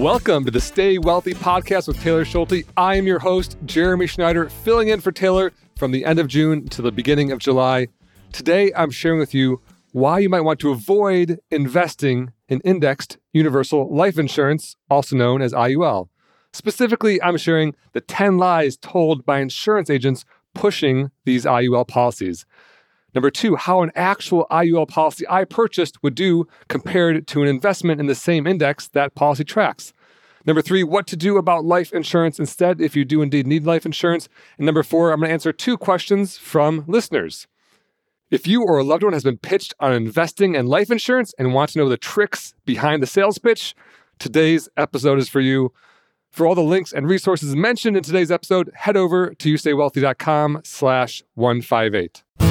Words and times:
Welcome 0.00 0.46
to 0.46 0.50
the 0.50 0.62
Stay 0.62 0.96
Wealthy 0.96 1.34
podcast 1.34 1.86
with 1.86 2.00
Taylor 2.00 2.24
Schulte. 2.24 2.64
I 2.74 2.94
am 2.94 3.06
your 3.06 3.18
host, 3.18 3.58
Jeremy 3.66 4.06
Schneider, 4.06 4.48
filling 4.48 4.88
in 4.88 5.02
for 5.02 5.12
Taylor 5.12 5.52
from 5.76 5.90
the 5.90 6.06
end 6.06 6.18
of 6.18 6.26
June 6.26 6.66
to 6.68 6.80
the 6.80 6.90
beginning 6.90 7.30
of 7.32 7.38
July. 7.38 7.88
Today, 8.32 8.72
I'm 8.74 8.90
sharing 8.90 9.18
with 9.18 9.34
you 9.34 9.60
why 9.92 10.20
you 10.20 10.30
might 10.30 10.40
want 10.40 10.58
to 10.60 10.70
avoid 10.70 11.38
investing 11.50 12.32
in 12.48 12.60
indexed 12.60 13.18
universal 13.34 13.94
life 13.94 14.18
insurance, 14.18 14.74
also 14.88 15.16
known 15.16 15.42
as 15.42 15.52
IUL. 15.52 16.08
Specifically, 16.54 17.20
I'm 17.20 17.36
sharing 17.36 17.74
the 17.92 18.00
10 18.00 18.38
lies 18.38 18.78
told 18.78 19.26
by 19.26 19.40
insurance 19.40 19.90
agents 19.90 20.24
pushing 20.54 21.10
these 21.26 21.44
IUL 21.44 21.86
policies. 21.86 22.46
Number 23.14 23.30
two, 23.30 23.56
how 23.56 23.82
an 23.82 23.90
actual 23.94 24.46
IUL 24.50 24.88
policy 24.88 25.24
I 25.28 25.44
purchased 25.44 26.02
would 26.02 26.14
do 26.14 26.46
compared 26.68 27.26
to 27.28 27.42
an 27.42 27.48
investment 27.48 28.00
in 28.00 28.06
the 28.06 28.14
same 28.14 28.46
index 28.46 28.88
that 28.88 29.14
policy 29.14 29.44
tracks. 29.44 29.92
Number 30.46 30.62
three, 30.62 30.82
what 30.82 31.06
to 31.08 31.16
do 31.16 31.36
about 31.36 31.64
life 31.64 31.92
insurance 31.92 32.38
instead 32.38 32.80
if 32.80 32.96
you 32.96 33.04
do 33.04 33.20
indeed 33.20 33.46
need 33.46 33.64
life 33.64 33.84
insurance. 33.84 34.28
And 34.56 34.64
number 34.64 34.82
four, 34.82 35.12
I'm 35.12 35.20
going 35.20 35.28
to 35.28 35.32
answer 35.32 35.52
two 35.52 35.76
questions 35.76 36.38
from 36.38 36.84
listeners. 36.86 37.46
If 38.30 38.46
you 38.46 38.62
or 38.62 38.78
a 38.78 38.84
loved 38.84 39.02
one 39.02 39.12
has 39.12 39.24
been 39.24 39.38
pitched 39.38 39.74
on 39.80 39.92
investing 39.92 40.54
in 40.54 40.66
life 40.66 40.90
insurance 40.90 41.34
and 41.38 41.52
want 41.52 41.72
to 41.72 41.78
know 41.78 41.88
the 41.88 41.96
tricks 41.96 42.54
behind 42.64 43.02
the 43.02 43.06
sales 43.06 43.38
pitch, 43.38 43.74
today's 44.18 44.68
episode 44.76 45.18
is 45.18 45.28
for 45.28 45.40
you. 45.40 45.72
For 46.30 46.46
all 46.46 46.54
the 46.54 46.62
links 46.62 46.92
and 46.92 47.08
resources 47.08 47.56
mentioned 47.56 47.96
in 47.96 48.04
today's 48.04 48.30
episode, 48.30 48.70
head 48.76 48.96
over 48.96 49.34
to 49.34 49.52
youstaywealthy.com 49.52 50.60
slash 50.62 51.24
158. 51.34 52.49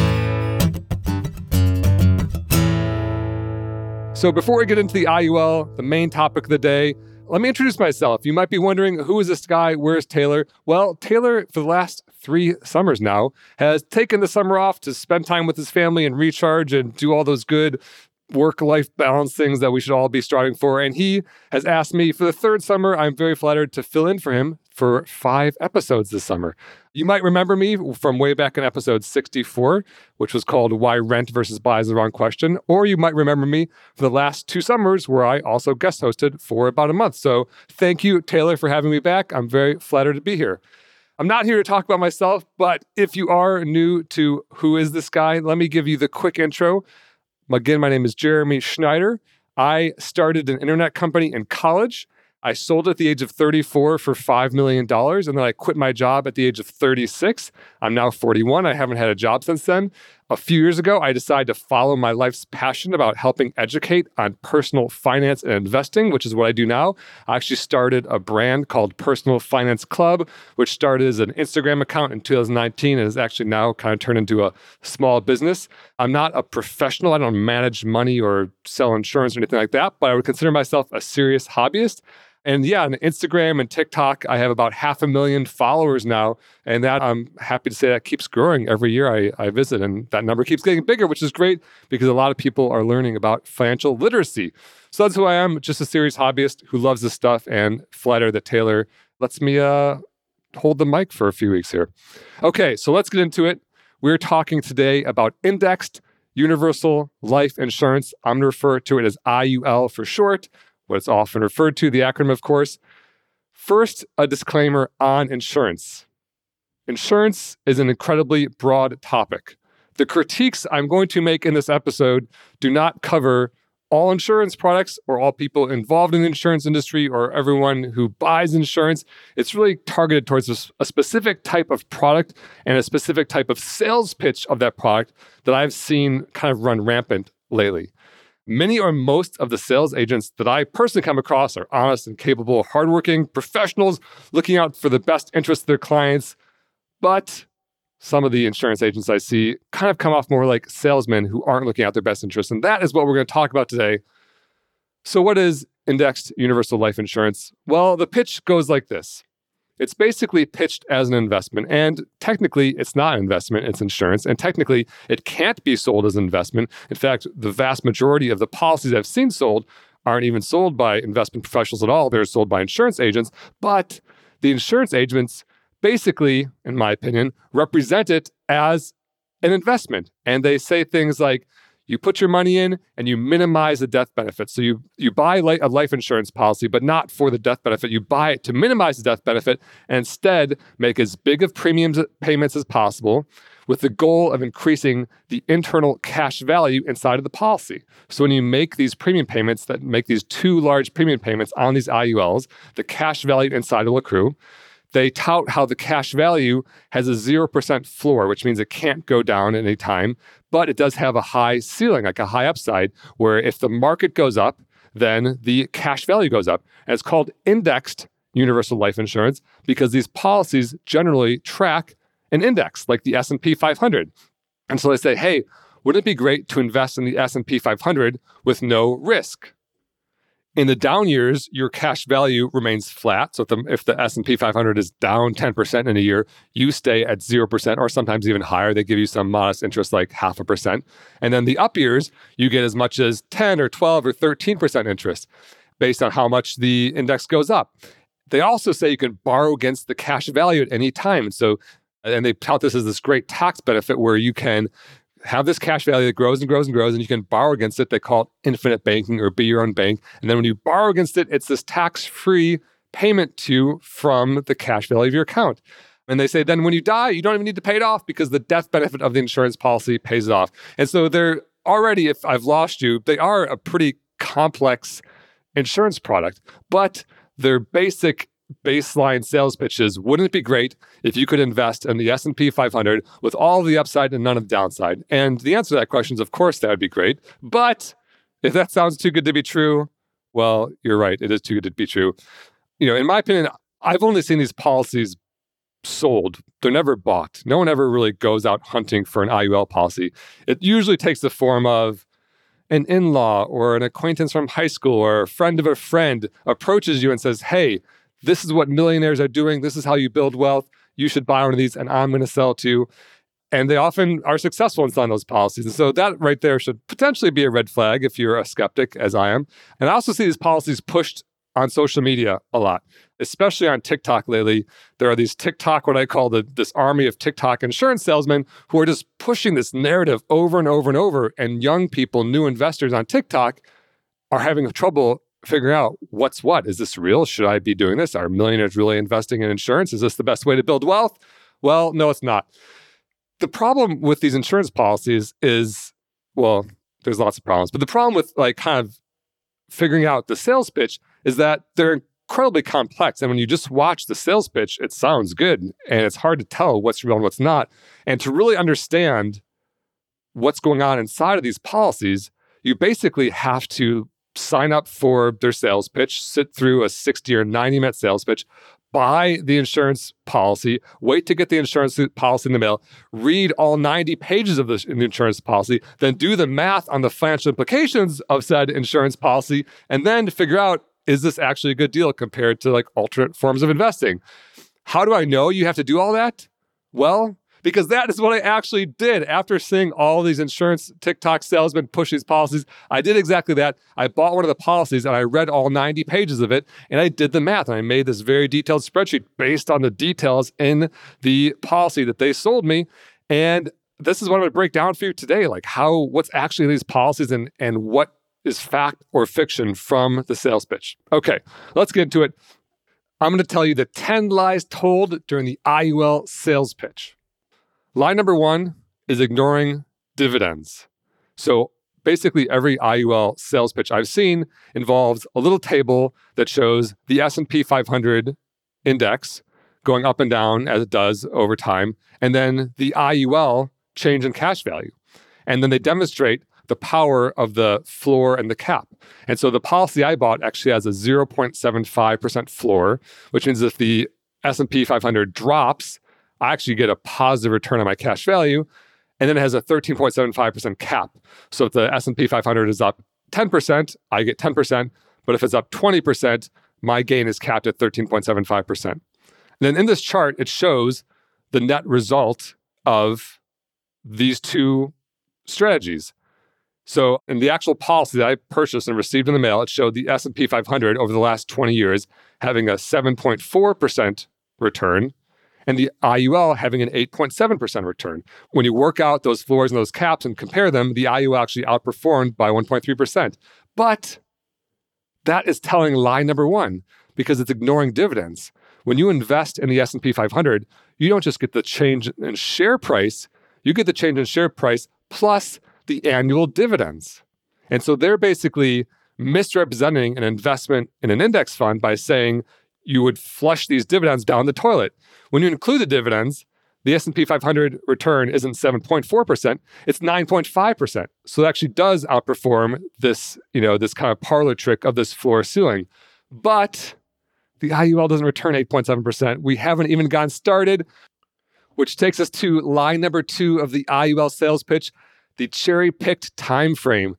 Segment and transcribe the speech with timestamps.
[4.19, 6.93] So before we get into the IUL, the main topic of the day,
[7.27, 8.25] let me introduce myself.
[8.25, 9.75] You might be wondering, who is this guy?
[9.75, 10.45] Where's Taylor?
[10.65, 15.25] Well, Taylor, for the last three summers now, has taken the summer off to spend
[15.25, 17.81] time with his family and recharge and do all those good
[18.33, 20.81] work life balance things that we should all be striving for.
[20.81, 24.19] And he has asked me for the third summer, I'm very flattered to fill in
[24.19, 26.55] for him for five episodes this summer.
[26.93, 29.83] You might remember me from way back in episode 64,
[30.15, 32.57] which was called Why Rent versus Buy is the Wrong Question.
[32.69, 36.41] Or you might remember me for the last two summers, where I also guest hosted
[36.41, 37.15] for about a month.
[37.15, 39.33] So thank you, Taylor, for having me back.
[39.33, 40.61] I'm very flattered to be here.
[41.17, 44.93] I'm not here to talk about myself, but if you are new to who is
[44.93, 46.85] this guy, let me give you the quick intro.
[47.51, 49.19] Again, my name is Jeremy Schneider.
[49.57, 52.07] I started an internet company in college.
[52.41, 54.87] I sold at the age of 34 for $5 million.
[54.89, 57.51] And then I quit my job at the age of 36.
[57.81, 58.65] I'm now 41.
[58.65, 59.91] I haven't had a job since then.
[60.31, 64.37] A few years ago, I decided to follow my life's passion about helping educate on
[64.43, 66.93] personal finance and investing, which is what I do now.
[67.27, 72.13] I actually started a brand called Personal Finance Club, which started as an Instagram account
[72.13, 74.53] in 2019 and has actually now kind of turned into a
[74.83, 75.67] small business.
[75.97, 79.95] I'm not a professional, I don't manage money or sell insurance or anything like that,
[79.99, 82.01] but I would consider myself a serious hobbyist.
[82.49, 86.37] And yeah, on Instagram and TikTok, I have about half a million followers now.
[86.65, 89.83] And that I'm happy to say that keeps growing every year I, I visit.
[89.83, 92.83] And that number keeps getting bigger, which is great because a lot of people are
[92.83, 94.51] learning about financial literacy.
[94.89, 98.31] So that's who I am, just a serious hobbyist who loves this stuff and flattered
[98.31, 98.87] that Taylor
[99.19, 99.97] lets me uh,
[100.55, 101.91] hold the mic for a few weeks here.
[102.41, 103.61] Okay, so let's get into it.
[104.01, 106.01] We're talking today about indexed
[106.33, 108.11] universal life insurance.
[108.23, 110.49] I'm going to refer to it as IUL for short
[110.89, 112.79] what it's often referred to, the acronym, of course.
[113.53, 116.05] First, a disclaimer on insurance.
[116.87, 119.57] Insurance is an incredibly broad topic.
[119.97, 122.27] The critiques I'm going to make in this episode
[122.59, 123.51] do not cover
[123.91, 128.53] all insurance products or all people involved in the insurance industry or everyone who buys
[128.53, 129.03] insurance.
[129.35, 132.33] It's really targeted towards a, specific type of product
[132.65, 135.13] and a specific type of sales pitch of that product
[135.43, 137.89] that I've seen kind of run rampant lately.
[138.49, 142.17] Many or most of the sales agents that I personally come across are honest and
[142.17, 143.99] capable, hardworking professionals
[144.31, 146.35] looking out for the best interests of their clients.
[146.99, 147.45] But
[147.99, 151.43] some of the insurance agents I see kind of come off more like salesmen who
[151.43, 152.51] aren't looking out their best interests.
[152.51, 153.99] And that is what we're going to talk about today.
[155.05, 157.51] So, what is indexed universal life insurance?
[157.67, 159.23] Well, the pitch goes like this
[159.79, 161.67] it's basically pitched as an investment.
[161.69, 164.25] And technically, it's not an investment, it's insurance.
[164.25, 166.69] And technically, it can't be sold as an investment.
[166.89, 169.65] In fact, the vast majority of the policies I've seen sold
[170.05, 172.09] aren't even sold by investment professionals at all.
[172.09, 173.31] They're sold by insurance agents.
[173.61, 174.01] But
[174.41, 175.43] the insurance agents
[175.81, 178.93] basically, in my opinion, represent it as
[179.41, 180.11] an investment.
[180.25, 181.47] And they say things like,
[181.89, 184.47] you put your money in and you minimize the death benefit.
[184.51, 187.89] So you you buy a life insurance policy, but not for the death benefit.
[187.89, 189.59] You buy it to minimize the death benefit
[189.89, 193.25] and instead make as big of premiums payments as possible
[193.67, 197.81] with the goal of increasing the internal cash value inside of the policy.
[198.07, 201.73] So when you make these premium payments that make these two large premium payments on
[201.73, 202.45] these IULs,
[202.75, 204.35] the cash value inside will accrue
[204.91, 209.21] they tout how the cash value has a 0% floor, which means it can't go
[209.21, 210.17] down at any time,
[210.51, 214.13] but it does have a high ceiling, like a high upside, where if the market
[214.13, 214.61] goes up,
[214.93, 216.63] then the cash value goes up.
[216.87, 221.95] And it's called indexed universal life insurance because these policies generally track
[222.31, 224.11] an index like the S&P 500.
[224.69, 225.43] And so they say, "Hey,
[225.83, 229.53] wouldn't it be great to invest in the S&P 500 with no risk?"
[230.55, 233.35] In the down years, your cash value remains flat.
[233.35, 237.05] So if the, if the S&P 500 is down 10% in a year, you stay
[237.05, 238.73] at 0% or sometimes even higher.
[238.73, 240.85] They give you some modest interest like half a percent.
[241.21, 244.87] And then the up years, you get as much as 10 or 12 or 13%
[244.87, 245.27] interest.
[245.79, 247.73] based on how much the index goes up.
[248.29, 251.25] They also say you can borrow against the cash value at any time.
[251.25, 251.57] And so,
[252.03, 254.67] and they tout this as this great tax benefit where you can
[255.25, 257.79] have this cash value that grows and grows and grows, and you can borrow against
[257.79, 257.89] it.
[257.89, 260.01] They call it infinite banking or be your own bank.
[260.21, 262.59] And then when you borrow against it, it's this tax free
[262.93, 265.61] payment to from the cash value of your account.
[266.07, 268.05] And they say then when you die, you don't even need to pay it off
[268.05, 270.51] because the death benefit of the insurance policy pays it off.
[270.77, 275.01] And so they're already, if I've lost you, they are a pretty complex
[275.55, 277.05] insurance product, but
[277.37, 278.27] their basic
[278.63, 283.05] baseline sales pitches wouldn't it be great if you could invest in the S&P 500
[283.21, 285.03] with all the upside and none of the downside?
[285.09, 287.19] And the answer to that question is of course that would be great.
[287.41, 287.93] But
[288.43, 289.89] if that sounds too good to be true
[290.33, 291.19] well you're right.
[291.21, 292.13] It is too good to be true.
[292.79, 293.49] You know in my opinion
[293.81, 295.15] i've only seen these policies
[295.83, 296.39] sold.
[296.61, 297.41] They're never bought.
[297.45, 300.11] No one ever really goes out hunting for an iul policy.
[300.47, 302.05] It usually takes the form of
[302.69, 306.29] an in law or an acquaintance from high school or a friend of a friend
[306.45, 307.81] approaches you and says, Hey,
[308.21, 309.61] this is what millionaires are doing.
[309.61, 310.69] This is how you build wealth.
[310.95, 312.87] You should buy one of these, and I'm going to sell to you.
[313.51, 315.65] And they often are successful in selling those policies.
[315.65, 318.95] And so that right there should potentially be a red flag if you're a skeptic,
[318.95, 319.47] as I am.
[319.79, 321.23] And I also see these policies pushed
[321.55, 322.83] on social media a lot,
[323.19, 324.65] especially on TikTok lately.
[324.99, 328.79] There are these TikTok, what I call the, this army of TikTok insurance salesmen who
[328.79, 331.33] are just pushing this narrative over and over and over.
[331.37, 333.61] And young people, new investors on TikTok,
[334.31, 336.67] are having trouble figuring out what's what.
[336.67, 337.25] Is this real?
[337.25, 338.15] Should I be doing this?
[338.15, 339.93] Are millionaires really investing in insurance?
[339.93, 341.17] Is this the best way to build wealth?
[341.61, 342.47] Well, no, it's not.
[343.39, 345.93] The problem with these insurance policies is,
[346.35, 346.65] well,
[347.03, 348.99] there's lots of problems, but the problem with like kind of
[349.69, 353.21] figuring out the sales pitch is that they're incredibly complex.
[353.21, 356.45] And when you just watch the sales pitch, it sounds good and it's hard to
[356.45, 357.69] tell what's real and what's not.
[358.05, 359.41] And to really understand
[360.33, 362.31] what's going on inside of these policies,
[362.61, 367.45] you basically have to sign up for their sales pitch, sit through a 60 or
[367.45, 368.45] 90 minute sales pitch,
[368.91, 372.81] buy the insurance policy, wait to get the insurance policy in the mail,
[373.11, 377.49] read all 90 pages of the insurance policy, then do the math on the financial
[377.49, 382.13] implications of said insurance policy, and then figure out is this actually a good deal
[382.13, 384.21] compared to like alternate forms of investing?
[384.83, 386.47] How do I know you have to do all that?
[386.93, 391.87] Well, because that is what I actually did after seeing all these insurance TikTok salesmen
[391.87, 392.65] push these policies.
[392.91, 393.77] I did exactly that.
[393.97, 396.99] I bought one of the policies and I read all 90 pages of it and
[396.99, 400.51] I did the math and I made this very detailed spreadsheet based on the details
[400.57, 400.89] in
[401.21, 402.87] the policy that they sold me.
[403.29, 406.29] And this is what I'm going to break down for you today like how what's
[406.33, 408.15] actually these policies and and what
[408.45, 410.97] is fact or fiction from the sales pitch.
[411.11, 411.39] Okay,
[411.75, 412.33] let's get into it.
[413.21, 417.17] I'm going to tell you the 10 lies told during the IUL sales pitch.
[417.95, 418.75] Line number one
[419.07, 419.83] is ignoring
[420.15, 420.87] dividends.
[421.35, 421.71] So
[422.03, 424.45] basically every IUL sales pitch I've seen
[424.75, 428.35] involves a little table that shows the S&P 500
[428.85, 429.41] index
[429.83, 434.33] going up and down as it does over time and then the IUL change in
[434.33, 434.91] cash value.
[435.47, 438.87] And then they demonstrate the power of the floor and the cap.
[439.27, 443.01] And so the policy I bought actually has a 0.75% floor,
[443.31, 444.07] which means if the
[444.43, 445.99] S&P 500 drops,
[446.41, 448.65] I actually get a positive return on my cash value.
[449.19, 451.11] And then it has a 13.75% cap.
[451.51, 453.01] So if the S&P 500 is up
[453.31, 454.91] 10%, I get 10%.
[455.25, 456.49] But if it's up 20%,
[456.81, 458.91] my gain is capped at 13.75%.
[458.91, 459.01] And
[459.59, 461.03] then in this chart, it shows
[461.51, 463.39] the net result of
[464.05, 464.93] these two
[465.45, 466.13] strategies.
[466.85, 469.93] So in the actual policy that I purchased and received in the mail, it showed
[469.93, 472.07] the S&P 500 over the last 20 years
[472.41, 474.27] having a 7.4%
[474.59, 475.13] return
[475.69, 478.23] and the IUL having an 8.7% return.
[478.49, 481.65] When you work out those floors and those caps and compare them, the IUL actually
[481.65, 483.35] outperformed by 1.3%.
[483.75, 484.17] But
[485.25, 486.81] that is telling lie number 1
[487.13, 488.51] because it's ignoring dividends.
[488.83, 490.65] When you invest in the S&P 500,
[490.97, 493.27] you don't just get the change in share price,
[493.61, 497.21] you get the change in share price plus the annual dividends.
[497.69, 498.87] And so they're basically
[499.19, 502.43] misrepresenting an investment in an index fund by saying
[502.89, 504.93] you would flush these dividends down the toilet.
[505.29, 506.43] When you include the dividends,
[506.85, 511.05] the S&P 500 return isn't 7.4%, it's 9.5%.
[511.27, 515.13] So it actually does outperform this, you know, this kind of parlor trick of this
[515.13, 515.85] floor ceiling.
[516.31, 516.95] But
[517.59, 519.43] the IUL doesn't return 8.7%.
[519.43, 520.87] We haven't even gotten started,
[521.75, 524.91] which takes us to line number 2 of the IUL sales pitch,
[525.37, 527.17] the cherry-picked time frame.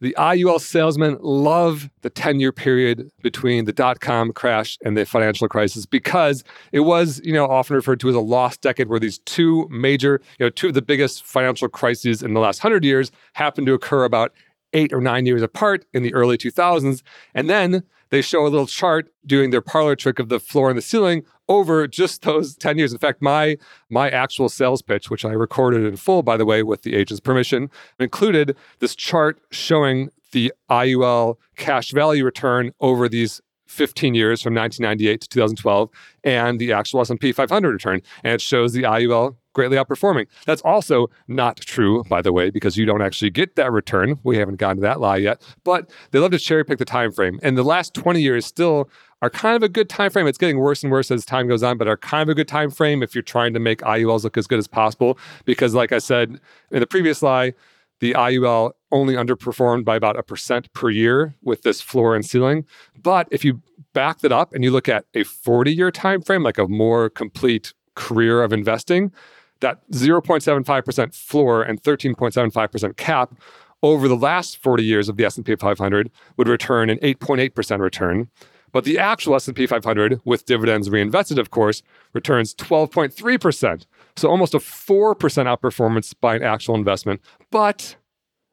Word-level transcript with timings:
The 0.00 0.14
IUL 0.16 0.60
salesmen 0.60 1.18
love 1.20 1.90
the 2.02 2.10
10 2.10 2.38
year 2.38 2.52
period 2.52 3.10
between 3.20 3.64
the 3.64 3.72
dot 3.72 4.00
com 4.00 4.32
crash 4.32 4.78
and 4.84 4.96
the 4.96 5.04
financial 5.04 5.48
crisis 5.48 5.86
because 5.86 6.44
it 6.70 6.80
was, 6.80 7.20
you 7.24 7.32
know, 7.32 7.46
often 7.46 7.74
referred 7.74 7.98
to 8.00 8.08
as 8.08 8.14
a 8.14 8.20
lost 8.20 8.60
decade 8.60 8.88
where 8.88 9.00
these 9.00 9.18
two 9.18 9.66
major, 9.70 10.20
you 10.38 10.46
know, 10.46 10.50
two 10.50 10.68
of 10.68 10.74
the 10.74 10.82
biggest 10.82 11.24
financial 11.24 11.68
crises 11.68 12.22
in 12.22 12.34
the 12.34 12.40
last 12.40 12.62
100 12.62 12.84
years 12.84 13.10
happened 13.32 13.66
to 13.66 13.74
occur 13.74 14.04
about 14.04 14.32
eight 14.72 14.92
or 14.92 15.00
nine 15.00 15.26
years 15.26 15.42
apart 15.42 15.84
in 15.92 16.04
the 16.04 16.14
early 16.14 16.38
2000s. 16.38 17.02
And 17.34 17.50
then 17.50 17.82
they 18.10 18.22
show 18.22 18.42
a 18.42 18.48
little 18.48 18.66
chart 18.66 19.12
doing 19.26 19.50
their 19.50 19.60
parlor 19.60 19.96
trick 19.96 20.18
of 20.18 20.28
the 20.28 20.40
floor 20.40 20.68
and 20.68 20.78
the 20.78 20.82
ceiling 20.82 21.24
over 21.48 21.86
just 21.86 22.22
those 22.22 22.56
10 22.56 22.78
years. 22.78 22.92
In 22.92 22.98
fact, 22.98 23.22
my 23.22 23.56
my 23.88 24.10
actual 24.10 24.48
sales 24.48 24.82
pitch, 24.82 25.10
which 25.10 25.24
I 25.24 25.32
recorded 25.32 25.84
in 25.84 25.96
full, 25.96 26.22
by 26.22 26.36
the 26.36 26.44
way, 26.44 26.62
with 26.62 26.82
the 26.82 26.94
agent's 26.94 27.20
permission, 27.20 27.70
included 27.98 28.56
this 28.80 28.94
chart 28.94 29.40
showing 29.50 30.10
the 30.32 30.52
IUL 30.70 31.36
cash 31.56 31.92
value 31.92 32.24
return 32.24 32.72
over 32.80 33.08
these 33.08 33.40
15 33.66 34.14
years 34.14 34.42
from 34.42 34.54
1998 34.54 35.20
to 35.20 35.28
2012 35.28 35.90
and 36.24 36.58
the 36.58 36.72
actual 36.72 37.02
S&P 37.02 37.32
500 37.32 37.70
return 37.70 38.00
and 38.24 38.32
it 38.32 38.40
shows 38.40 38.72
the 38.72 38.82
IUL 38.82 39.36
greatly 39.52 39.76
outperforming. 39.76 40.26
That's 40.46 40.62
also 40.62 41.08
not 41.26 41.56
true 41.56 42.04
by 42.04 42.22
the 42.22 42.32
way 42.32 42.50
because 42.50 42.76
you 42.76 42.86
don't 42.86 43.02
actually 43.02 43.30
get 43.30 43.56
that 43.56 43.72
return. 43.72 44.18
We 44.22 44.36
haven't 44.36 44.56
gotten 44.56 44.76
to 44.78 44.82
that 44.82 45.00
lie 45.00 45.16
yet, 45.16 45.42
but 45.64 45.90
they 46.10 46.18
love 46.18 46.30
to 46.32 46.38
cherry 46.38 46.64
pick 46.64 46.78
the 46.78 46.84
time 46.84 47.12
frame. 47.12 47.38
And 47.42 47.56
the 47.56 47.62
last 47.62 47.94
20 47.94 48.20
years 48.20 48.46
still 48.46 48.90
are 49.20 49.30
kind 49.30 49.56
of 49.56 49.62
a 49.62 49.68
good 49.68 49.88
time 49.88 50.10
frame. 50.10 50.26
It's 50.26 50.38
getting 50.38 50.58
worse 50.58 50.82
and 50.82 50.92
worse 50.92 51.10
as 51.10 51.24
time 51.24 51.48
goes 51.48 51.62
on, 51.62 51.76
but 51.76 51.88
are 51.88 51.96
kind 51.96 52.22
of 52.22 52.28
a 52.28 52.34
good 52.34 52.48
time 52.48 52.70
frame 52.70 53.02
if 53.02 53.14
you're 53.14 53.22
trying 53.22 53.52
to 53.54 53.60
make 53.60 53.80
IULs 53.80 54.22
look 54.24 54.36
as 54.36 54.46
good 54.46 54.58
as 54.58 54.68
possible 54.68 55.18
because 55.44 55.74
like 55.74 55.92
I 55.92 55.98
said 55.98 56.40
in 56.70 56.80
the 56.80 56.86
previous 56.86 57.22
lie, 57.22 57.54
the 58.00 58.12
IUL 58.12 58.72
only 58.92 59.14
underperformed 59.14 59.84
by 59.84 59.96
about 59.96 60.16
a 60.16 60.22
percent 60.22 60.72
per 60.72 60.88
year 60.88 61.34
with 61.42 61.62
this 61.62 61.80
floor 61.80 62.14
and 62.14 62.24
ceiling. 62.24 62.64
But 63.02 63.28
if 63.30 63.44
you 63.44 63.60
back 63.92 64.20
that 64.20 64.32
up 64.32 64.54
and 64.54 64.62
you 64.62 64.70
look 64.70 64.88
at 64.88 65.04
a 65.14 65.24
40 65.24 65.74
year 65.74 65.90
time 65.90 66.22
frame, 66.22 66.42
like 66.42 66.58
a 66.58 66.68
more 66.68 67.10
complete 67.10 67.74
career 67.96 68.42
of 68.42 68.52
investing, 68.52 69.12
that 69.60 69.88
0.75% 69.90 71.14
floor 71.14 71.62
and 71.62 71.82
13.75% 71.82 72.96
cap 72.96 73.34
over 73.82 74.08
the 74.08 74.16
last 74.16 74.56
40 74.58 74.84
years 74.84 75.08
of 75.08 75.16
the 75.16 75.24
S&P 75.24 75.54
500 75.54 76.10
would 76.36 76.48
return 76.48 76.90
an 76.90 76.98
8.8% 76.98 77.80
return. 77.80 78.28
But 78.72 78.84
the 78.84 78.98
actual 78.98 79.34
S&P 79.36 79.66
500 79.66 80.20
with 80.24 80.44
dividends 80.44 80.90
reinvested 80.90 81.38
of 81.38 81.50
course 81.50 81.82
returns 82.12 82.54
12.3%. 82.54 83.86
So 84.16 84.28
almost 84.28 84.54
a 84.54 84.58
4% 84.58 85.14
outperformance 85.16 86.14
by 86.20 86.36
an 86.36 86.42
actual 86.42 86.74
investment. 86.74 87.20
But 87.50 87.96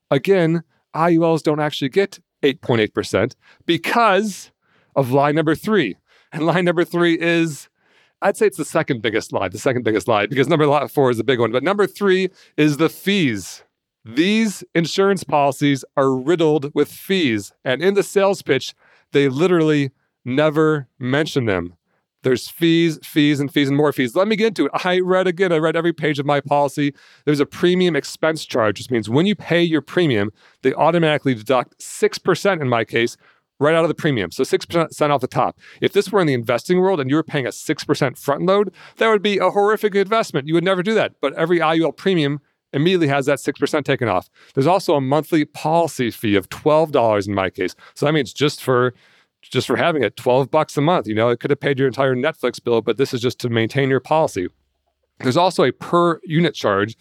again, 0.09 0.63
IULs 0.95 1.43
don't 1.43 1.59
actually 1.59 1.89
get 1.89 2.19
8.8% 2.43 3.35
because 3.65 4.51
of 4.95 5.12
line 5.12 5.35
number 5.35 5.55
three. 5.55 5.97
And 6.31 6.45
line 6.45 6.65
number 6.65 6.85
three 6.85 7.19
is, 7.19 7.69
I'd 8.25 8.36
say 8.36 8.48
it's 8.48 8.58
the 8.58 8.65
second 8.65 9.03
biggest 9.03 9.32
lie, 9.32 9.50
the 9.50 9.60
second 9.60 9.84
biggest 9.84 10.08
lie, 10.08 10.25
because 10.25 10.48
number 10.48 10.88
four 10.88 11.12
is 11.12 11.17
the 11.17 11.24
big 11.24 11.39
one. 11.39 11.51
But 11.51 11.62
number 11.62 11.86
three 11.86 12.29
is 12.58 12.77
the 12.77 12.89
fees. 12.89 13.63
These 14.03 14.63
insurance 14.74 15.24
policies 15.24 15.86
are 15.96 16.12
riddled 16.12 16.74
with 16.74 16.91
fees. 16.91 17.53
And 17.63 17.84
in 17.84 17.94
the 17.94 18.01
sales 18.01 18.41
pitch, 18.41 18.74
they 19.12 19.29
literally 19.29 19.91
never 20.25 20.88
mention 20.98 21.46
them. 21.46 21.75
There's 22.24 22.48
fees, 22.48 22.98
fees, 23.03 23.39
and 23.39 23.53
fees, 23.53 23.67
and 23.67 23.77
more 23.77 23.94
fees. 23.94 24.15
Let 24.15 24.27
me 24.27 24.36
get 24.36 24.48
into 24.48 24.65
it. 24.65 24.72
I 24.84 25.01
read 25.01 25.27
again, 25.27 25.51
I 25.51 25.58
read 25.58 25.75
every 25.75 25.94
page 25.94 26.17
of 26.17 26.25
my 26.25 26.41
policy. 26.41 26.96
There's 27.25 27.39
a 27.39 27.46
premium 27.46 27.96
expense 27.96 28.44
charge, 28.44 28.79
which 28.79 28.89
means 28.89 29.08
when 29.08 29.27
you 29.27 29.36
pay 29.36 29.62
your 29.62 29.82
premium, 29.82 30.32
they 30.63 30.74
automatically 30.74 31.36
deduct 31.36 31.77
6% 31.77 32.60
in 32.60 32.70
my 32.70 32.86
case 32.86 33.17
right 33.59 33.75
out 33.75 33.83
of 33.83 33.88
the 33.88 33.95
premium. 33.95 34.31
So 34.31 34.43
6% 34.43 35.09
off 35.09 35.21
the 35.21 35.27
top. 35.27 35.59
If 35.81 35.93
this 35.93 36.12
were 36.12 36.21
in 36.21 36.27
the 36.27 36.33
investing 36.33 36.79
world 36.79 37.00
and 37.00 37.09
you 37.09 37.15
were 37.15 37.24
paying 37.24 37.45
a 37.45 37.51
6% 37.51 38.17
front 38.17 38.45
load, 38.45 38.74
that 38.97 39.07
would 39.07 39.21
be 39.21 39.38
a 39.38 39.50
horrific 39.50 39.95
investment. 39.95 40.47
You 40.47 40.53
would 40.55 40.63
never 40.63 40.83
do 40.83 40.93
that. 40.95 41.13
But 41.21 41.33
every 41.33 41.59
IUL 41.59 41.95
premium 41.95 42.41
immediately 42.74 43.07
has 43.07 43.25
that 43.27 43.39
6% 43.39 43.85
taken 43.85 44.09
off. 44.09 44.29
There's 44.53 44.67
also 44.67 44.95
a 44.95 45.01
monthly 45.01 45.45
policy 45.45 46.12
fee 46.12 46.35
of 46.35 46.50
$12 46.50 47.27
in 47.27 47.33
my 47.33 47.50
case. 47.50 47.75
So 47.93 48.05
that 48.05 48.13
means 48.13 48.33
just 48.33 48.62
for 48.62 48.93
just 49.41 49.67
for 49.67 49.75
having 49.75 50.03
it 50.03 50.17
12 50.17 50.50
bucks 50.50 50.75
a 50.75 50.81
month. 50.81 51.07
You 51.07 51.13
know, 51.13 51.29
it 51.29 51.39
could 51.39 51.51
have 51.51 51.59
paid 51.59 51.77
your 51.77 51.88
entire 51.88 52.15
Netflix 52.15 52.62
bill, 52.63 52.81
but 52.81 52.97
this 52.97 53.13
is 53.13 53.21
just 53.21 53.39
to 53.41 53.50
maintain 53.50 53.89
your 53.89 54.00
policy. 54.00 54.47
There's 55.19 55.38
also 55.38 55.63
a 55.63 55.71
per 55.71 56.19
unit 56.24 56.55
charge 56.55 56.97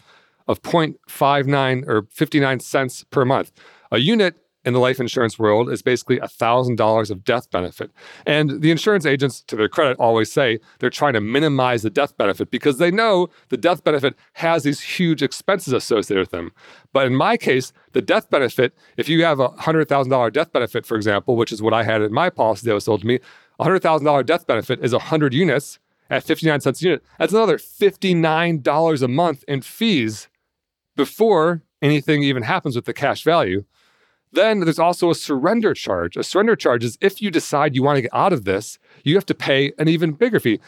of 0.47 0.61
0.59 0.61 1.87
or 1.87 2.07
59 2.11 2.59
cents 2.59 3.03
per 3.09 3.25
month. 3.25 3.51
A 3.91 3.97
unit 3.97 4.35
in 4.65 4.73
the 4.73 4.79
life 4.79 4.99
insurance 4.99 5.37
world 5.37 5.69
is 5.69 5.81
basically 5.81 6.17
$1,000 6.17 7.11
of 7.11 7.23
death 7.23 7.49
benefit. 7.51 7.91
And 8.25 8.61
the 8.61 8.71
insurance 8.71 9.05
agents, 9.05 9.41
to 9.43 9.55
their 9.55 9.69
credit, 9.69 9.97
always 9.99 10.31
say 10.31 10.59
they're 10.79 10.89
trying 10.89 11.13
to 11.13 11.21
minimize 11.21 11.83
the 11.83 11.89
death 11.89 12.17
benefit 12.17 12.49
because 12.49 12.77
they 12.77 12.91
know 12.91 13.29
the 13.49 13.57
death 13.57 13.83
benefit 13.83 14.15
has 14.33 14.63
these 14.63 14.81
huge 14.81 15.21
expenses 15.21 15.71
associated 15.71 16.21
with 16.21 16.31
them. 16.31 16.51
But 16.91 17.05
in 17.05 17.15
my 17.15 17.37
case, 17.37 17.71
the 17.93 18.01
death 18.01 18.29
benefit, 18.29 18.73
if 18.97 19.07
you 19.07 19.23
have 19.23 19.39
a 19.39 19.49
$100,000 19.49 20.33
death 20.33 20.51
benefit, 20.51 20.85
for 20.85 20.95
example, 20.95 21.35
which 21.35 21.51
is 21.51 21.61
what 21.61 21.73
I 21.73 21.83
had 21.83 22.01
in 22.01 22.13
my 22.13 22.29
policy 22.29 22.67
that 22.67 22.73
was 22.73 22.85
sold 22.85 23.01
to 23.01 23.07
me, 23.07 23.19
a 23.59 23.65
$100,000 23.65 24.25
death 24.25 24.47
benefit 24.47 24.83
is 24.83 24.91
100 24.91 25.33
units 25.33 25.79
at 26.09 26.23
59 26.23 26.61
cents 26.61 26.81
a 26.81 26.85
unit. 26.85 27.03
That's 27.19 27.33
another 27.33 27.57
$59 27.57 29.01
a 29.01 29.07
month 29.07 29.43
in 29.47 29.61
fees 29.61 30.27
before 30.95 31.63
anything 31.81 32.23
even 32.23 32.43
happens 32.43 32.75
with 32.75 32.85
the 32.85 32.93
cash 32.93 33.23
value. 33.23 33.63
Then 34.35 34.59
there's 34.59 34.79
also 34.79 35.09
a 35.09 35.15
surrender 35.15 35.73
charge. 35.73 36.17
A 36.17 36.23
surrender 36.23 36.55
charge 36.55 36.83
is 36.83 36.97
if 37.01 37.21
you 37.21 37.31
decide 37.31 37.73
you 37.73 37.83
want 37.83 37.95
to 37.95 38.03
get 38.03 38.13
out 38.13 38.33
of 38.33 38.43
this, 38.43 38.77
you 39.03 39.15
have 39.15 39.25
to 39.27 39.33
pay 39.33 39.71
an 39.77 39.87
even 39.87 40.11
bigger 40.11 40.39
fee. 40.39 40.59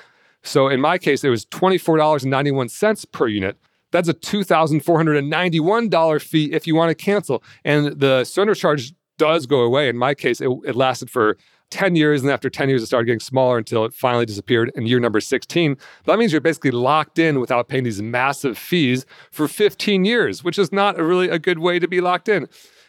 So 0.41 0.69
in 0.69 0.79
my 0.79 0.97
case, 0.97 1.23
it 1.23 1.29
was 1.29 1.45
$24.91 1.47 3.11
per 3.11 3.27
unit. 3.27 3.57
That's 3.91 4.07
a 4.07 4.13
$2,491 4.13 6.21
fee 6.21 6.53
if 6.53 6.65
you 6.65 6.75
want 6.75 6.89
to 6.89 6.95
cancel. 6.95 7.43
And 7.65 7.99
the 7.99 8.23
surrender 8.23 8.55
charge 8.55 8.93
does 9.17 9.45
go 9.45 9.61
away. 9.61 9.89
In 9.89 9.97
my 9.97 10.13
case, 10.13 10.39
it, 10.39 10.49
it 10.65 10.75
lasted 10.75 11.09
for 11.09 11.37
10 11.69 11.97
years. 11.97 12.21
And 12.21 12.31
after 12.31 12.49
10 12.49 12.69
years, 12.69 12.81
it 12.81 12.85
started 12.85 13.07
getting 13.07 13.19
smaller 13.19 13.57
until 13.57 13.83
it 13.83 13.93
finally 13.93 14.25
disappeared 14.25 14.71
in 14.75 14.85
year 14.85 15.01
number 15.01 15.19
16. 15.19 15.75
That 16.05 16.17
means 16.17 16.31
you're 16.31 16.39
basically 16.39 16.71
locked 16.71 17.19
in 17.19 17.41
without 17.41 17.67
paying 17.67 17.83
these 17.83 18.01
massive 18.01 18.57
fees 18.57 19.05
for 19.31 19.49
15 19.49 20.05
years, 20.05 20.41
which 20.43 20.57
is 20.57 20.71
not 20.71 20.97
really 20.97 21.27
a 21.27 21.39
good 21.39 21.59
way 21.59 21.79
to 21.79 21.87
be 21.87 21.99
locked 21.99 22.29
in. 22.29 22.47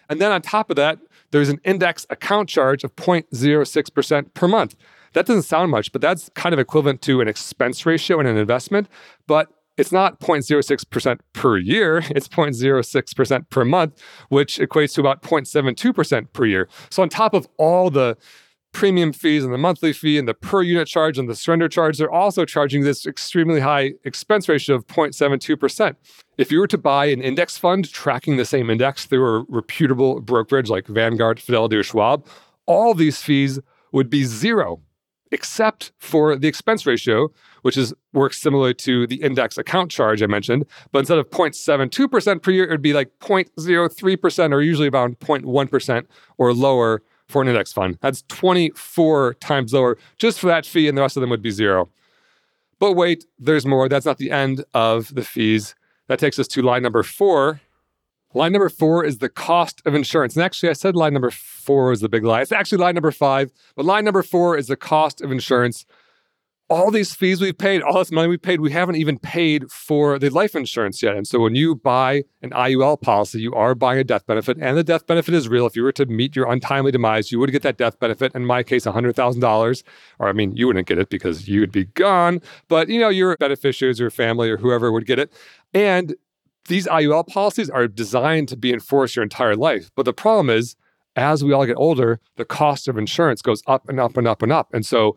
And 0.08 0.20
then 0.20 0.32
on 0.32 0.42
top 0.42 0.70
of 0.70 0.76
that, 0.76 0.98
there's 1.30 1.48
an 1.48 1.60
index 1.64 2.06
account 2.10 2.48
charge 2.48 2.84
of 2.84 2.94
0.06% 2.96 4.34
per 4.34 4.48
month. 4.48 4.74
That 5.12 5.26
doesn't 5.26 5.42
sound 5.42 5.70
much, 5.70 5.92
but 5.92 6.00
that's 6.00 6.30
kind 6.34 6.52
of 6.52 6.58
equivalent 6.58 7.02
to 7.02 7.20
an 7.20 7.28
expense 7.28 7.84
ratio 7.86 8.20
in 8.20 8.26
an 8.26 8.36
investment. 8.36 8.88
But 9.26 9.48
it's 9.76 9.92
not 9.92 10.20
0.06% 10.20 11.20
per 11.32 11.56
year, 11.56 11.98
it's 12.10 12.28
0.06% 12.28 13.50
per 13.50 13.64
month, 13.64 14.02
which 14.28 14.58
equates 14.58 14.94
to 14.94 15.00
about 15.00 15.22
0.72% 15.22 16.32
per 16.32 16.46
year. 16.46 16.68
So, 16.90 17.02
on 17.02 17.08
top 17.08 17.34
of 17.34 17.48
all 17.56 17.90
the 17.90 18.16
premium 18.72 19.12
fees 19.12 19.44
and 19.44 19.52
the 19.52 19.58
monthly 19.58 19.92
fee 19.92 20.18
and 20.18 20.28
the 20.28 20.34
per 20.34 20.62
unit 20.62 20.86
charge 20.86 21.18
and 21.18 21.28
the 21.28 21.34
surrender 21.34 21.68
charge, 21.68 21.98
they're 21.98 22.10
also 22.10 22.44
charging 22.44 22.84
this 22.84 23.06
extremely 23.06 23.60
high 23.60 23.94
expense 24.04 24.48
ratio 24.48 24.76
of 24.76 24.86
0.72%. 24.86 25.96
If 26.36 26.52
you 26.52 26.58
were 26.60 26.66
to 26.68 26.78
buy 26.78 27.06
an 27.06 27.20
index 27.20 27.58
fund 27.58 27.90
tracking 27.90 28.36
the 28.36 28.44
same 28.44 28.70
index 28.70 29.06
through 29.06 29.26
a 29.26 29.44
reputable 29.48 30.20
brokerage 30.20 30.68
like 30.68 30.86
Vanguard, 30.86 31.40
Fidelity, 31.40 31.76
or 31.76 31.82
Schwab, 31.82 32.26
all 32.66 32.94
these 32.94 33.22
fees 33.22 33.58
would 33.92 34.10
be 34.10 34.24
zero, 34.24 34.80
except 35.32 35.92
for 35.98 36.36
the 36.36 36.48
expense 36.48 36.86
ratio, 36.86 37.30
which 37.62 37.76
is 37.76 37.94
works 38.12 38.38
similar 38.38 38.72
to 38.74 39.06
the 39.06 39.16
index 39.16 39.58
account 39.58 39.90
charge 39.90 40.22
I 40.22 40.26
mentioned. 40.26 40.66
But 40.92 41.00
instead 41.00 41.18
of 41.18 41.30
0.72% 41.30 42.42
per 42.42 42.50
year, 42.50 42.64
it 42.64 42.70
would 42.70 42.82
be 42.82 42.92
like 42.92 43.10
0.03% 43.20 44.52
or 44.52 44.62
usually 44.62 44.86
about 44.86 45.18
0.1% 45.18 46.06
or 46.36 46.52
lower 46.52 47.02
for 47.28 47.42
an 47.42 47.48
index 47.48 47.72
fund. 47.72 47.98
That's 48.00 48.22
24 48.28 49.34
times 49.34 49.72
lower 49.72 49.98
just 50.16 50.38
for 50.38 50.46
that 50.46 50.66
fee, 50.66 50.88
and 50.88 50.96
the 50.96 51.02
rest 51.02 51.16
of 51.16 51.20
them 51.20 51.30
would 51.30 51.42
be 51.42 51.50
zero. 51.50 51.88
But 52.78 52.92
wait, 52.92 53.24
there's 53.38 53.66
more. 53.66 53.88
That's 53.88 54.06
not 54.06 54.18
the 54.18 54.30
end 54.30 54.64
of 54.72 55.14
the 55.14 55.24
fees. 55.24 55.74
That 56.06 56.18
takes 56.18 56.38
us 56.38 56.48
to 56.48 56.62
line 56.62 56.82
number 56.82 57.02
four. 57.02 57.60
Line 58.34 58.52
number 58.52 58.68
four 58.68 59.04
is 59.04 59.18
the 59.18 59.28
cost 59.28 59.82
of 59.84 59.94
insurance. 59.94 60.36
And 60.36 60.44
actually, 60.44 60.68
I 60.68 60.74
said 60.74 60.94
line 60.94 61.12
number 61.12 61.30
four 61.30 61.90
was 61.90 62.00
the 62.00 62.08
big 62.08 62.24
lie. 62.24 62.42
It's 62.42 62.52
actually 62.52 62.78
line 62.78 62.94
number 62.94 63.10
five, 63.10 63.50
but 63.74 63.84
line 63.84 64.04
number 64.04 64.22
four 64.22 64.56
is 64.56 64.68
the 64.68 64.76
cost 64.76 65.20
of 65.20 65.32
insurance 65.32 65.86
all 66.70 66.90
these 66.90 67.14
fees 67.14 67.40
we've 67.40 67.56
paid, 67.56 67.80
all 67.80 67.98
this 67.98 68.12
money 68.12 68.28
we've 68.28 68.42
paid, 68.42 68.60
we 68.60 68.70
haven't 68.70 68.96
even 68.96 69.18
paid 69.18 69.70
for 69.70 70.18
the 70.18 70.28
life 70.28 70.54
insurance 70.54 71.02
yet. 71.02 71.16
And 71.16 71.26
so 71.26 71.40
when 71.40 71.54
you 71.54 71.74
buy 71.74 72.24
an 72.42 72.50
IUL 72.50 73.00
policy, 73.00 73.40
you 73.40 73.54
are 73.54 73.74
buying 73.74 73.98
a 73.98 74.04
death 74.04 74.26
benefit, 74.26 74.58
and 74.60 74.76
the 74.76 74.84
death 74.84 75.06
benefit 75.06 75.32
is 75.32 75.48
real. 75.48 75.66
If 75.66 75.76
you 75.76 75.82
were 75.82 75.92
to 75.92 76.04
meet 76.06 76.36
your 76.36 76.50
untimely 76.50 76.92
demise, 76.92 77.32
you 77.32 77.38
would 77.38 77.52
get 77.52 77.62
that 77.62 77.78
death 77.78 77.98
benefit. 77.98 78.34
In 78.34 78.44
my 78.44 78.62
case, 78.62 78.84
$100,000. 78.84 79.82
Or, 80.18 80.28
I 80.28 80.32
mean, 80.32 80.56
you 80.56 80.66
wouldn't 80.66 80.86
get 80.86 80.98
it 80.98 81.08
because 81.08 81.48
you 81.48 81.60
would 81.60 81.72
be 81.72 81.86
gone, 81.86 82.40
but 82.68 82.88
you 82.88 83.00
know, 83.00 83.08
your 83.08 83.36
beneficiaries, 83.38 83.98
your 83.98 84.10
family, 84.10 84.50
or 84.50 84.58
whoever 84.58 84.92
would 84.92 85.06
get 85.06 85.18
it. 85.18 85.32
And 85.72 86.14
these 86.68 86.86
IUL 86.86 87.26
policies 87.26 87.70
are 87.70 87.88
designed 87.88 88.48
to 88.48 88.56
be 88.56 88.74
enforced 88.74 89.16
your 89.16 89.22
entire 89.22 89.56
life. 89.56 89.90
But 89.96 90.04
the 90.04 90.12
problem 90.12 90.50
is, 90.50 90.76
as 91.16 91.42
we 91.42 91.52
all 91.52 91.64
get 91.64 91.76
older, 91.76 92.20
the 92.36 92.44
cost 92.44 92.86
of 92.88 92.98
insurance 92.98 93.42
goes 93.42 93.62
up 93.66 93.88
and 93.88 93.98
up 93.98 94.16
and 94.16 94.28
up 94.28 94.42
and 94.42 94.52
up. 94.52 94.72
And 94.72 94.84
so 94.84 95.16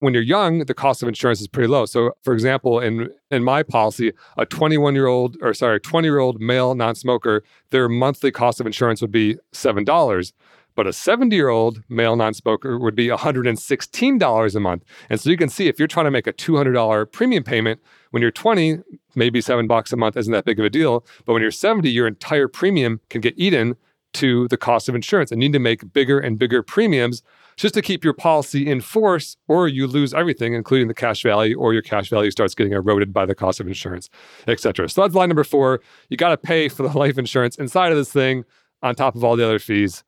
when 0.00 0.14
you're 0.14 0.22
young, 0.22 0.60
the 0.60 0.74
cost 0.74 1.02
of 1.02 1.08
insurance 1.08 1.40
is 1.40 1.48
pretty 1.48 1.68
low. 1.68 1.84
So, 1.84 2.12
for 2.22 2.32
example, 2.32 2.80
in 2.80 3.10
in 3.30 3.42
my 3.44 3.62
policy, 3.62 4.12
a 4.36 4.46
21 4.46 4.94
year 4.94 5.06
old 5.06 5.36
or 5.42 5.52
sorry, 5.54 5.80
20 5.80 6.06
year 6.06 6.18
old 6.18 6.40
male 6.40 6.74
non-smoker, 6.74 7.42
their 7.70 7.88
monthly 7.88 8.30
cost 8.30 8.60
of 8.60 8.66
insurance 8.66 9.00
would 9.00 9.12
be 9.12 9.36
seven 9.52 9.84
dollars. 9.84 10.32
But 10.74 10.86
a 10.86 10.92
70 10.92 11.34
year 11.34 11.48
old 11.48 11.82
male 11.88 12.14
non-smoker 12.14 12.78
would 12.78 12.94
be 12.94 13.08
$116 13.08 14.54
a 14.54 14.60
month. 14.60 14.84
And 15.10 15.20
so 15.20 15.28
you 15.28 15.36
can 15.36 15.48
see 15.48 15.66
if 15.66 15.76
you're 15.76 15.88
trying 15.88 16.04
to 16.04 16.10
make 16.12 16.28
a 16.28 16.32
$200 16.32 17.10
premium 17.10 17.42
payment 17.42 17.80
when 18.12 18.22
you're 18.22 18.30
20, 18.30 18.78
maybe 19.16 19.40
seven 19.40 19.66
bucks 19.66 19.92
a 19.92 19.96
month 19.96 20.16
isn't 20.16 20.32
that 20.32 20.44
big 20.44 20.60
of 20.60 20.64
a 20.64 20.70
deal. 20.70 21.04
But 21.24 21.32
when 21.32 21.42
you're 21.42 21.50
70, 21.50 21.90
your 21.90 22.06
entire 22.06 22.46
premium 22.46 23.00
can 23.10 23.20
get 23.20 23.34
eaten 23.36 23.74
to 24.14 24.48
the 24.48 24.56
cost 24.56 24.88
of 24.88 24.94
insurance 24.94 25.30
and 25.30 25.38
need 25.38 25.52
to 25.52 25.58
make 25.58 25.92
bigger 25.92 26.18
and 26.18 26.38
bigger 26.38 26.62
premiums 26.62 27.22
just 27.56 27.74
to 27.74 27.82
keep 27.82 28.04
your 28.04 28.14
policy 28.14 28.70
in 28.70 28.80
force, 28.80 29.36
or 29.48 29.66
you 29.66 29.86
lose 29.86 30.14
everything, 30.14 30.54
including 30.54 30.86
the 30.86 30.94
cash 30.94 31.22
value, 31.22 31.58
or 31.58 31.72
your 31.72 31.82
cash 31.82 32.08
value 32.08 32.30
starts 32.30 32.54
getting 32.54 32.72
eroded 32.72 33.12
by 33.12 33.26
the 33.26 33.34
cost 33.34 33.58
of 33.58 33.66
insurance, 33.66 34.08
etc. 34.46 34.88
So 34.88 35.02
that's 35.02 35.14
line 35.14 35.28
number 35.28 35.44
four. 35.44 35.80
You 36.08 36.16
got 36.16 36.30
to 36.30 36.36
pay 36.36 36.68
for 36.68 36.84
the 36.84 36.96
life 36.98 37.18
insurance 37.18 37.56
inside 37.56 37.90
of 37.90 37.98
this 37.98 38.12
thing 38.12 38.44
on 38.82 38.94
top 38.94 39.16
of 39.16 39.24
all 39.24 39.36
the 39.36 39.44
other 39.44 39.58
fees, 39.58 40.04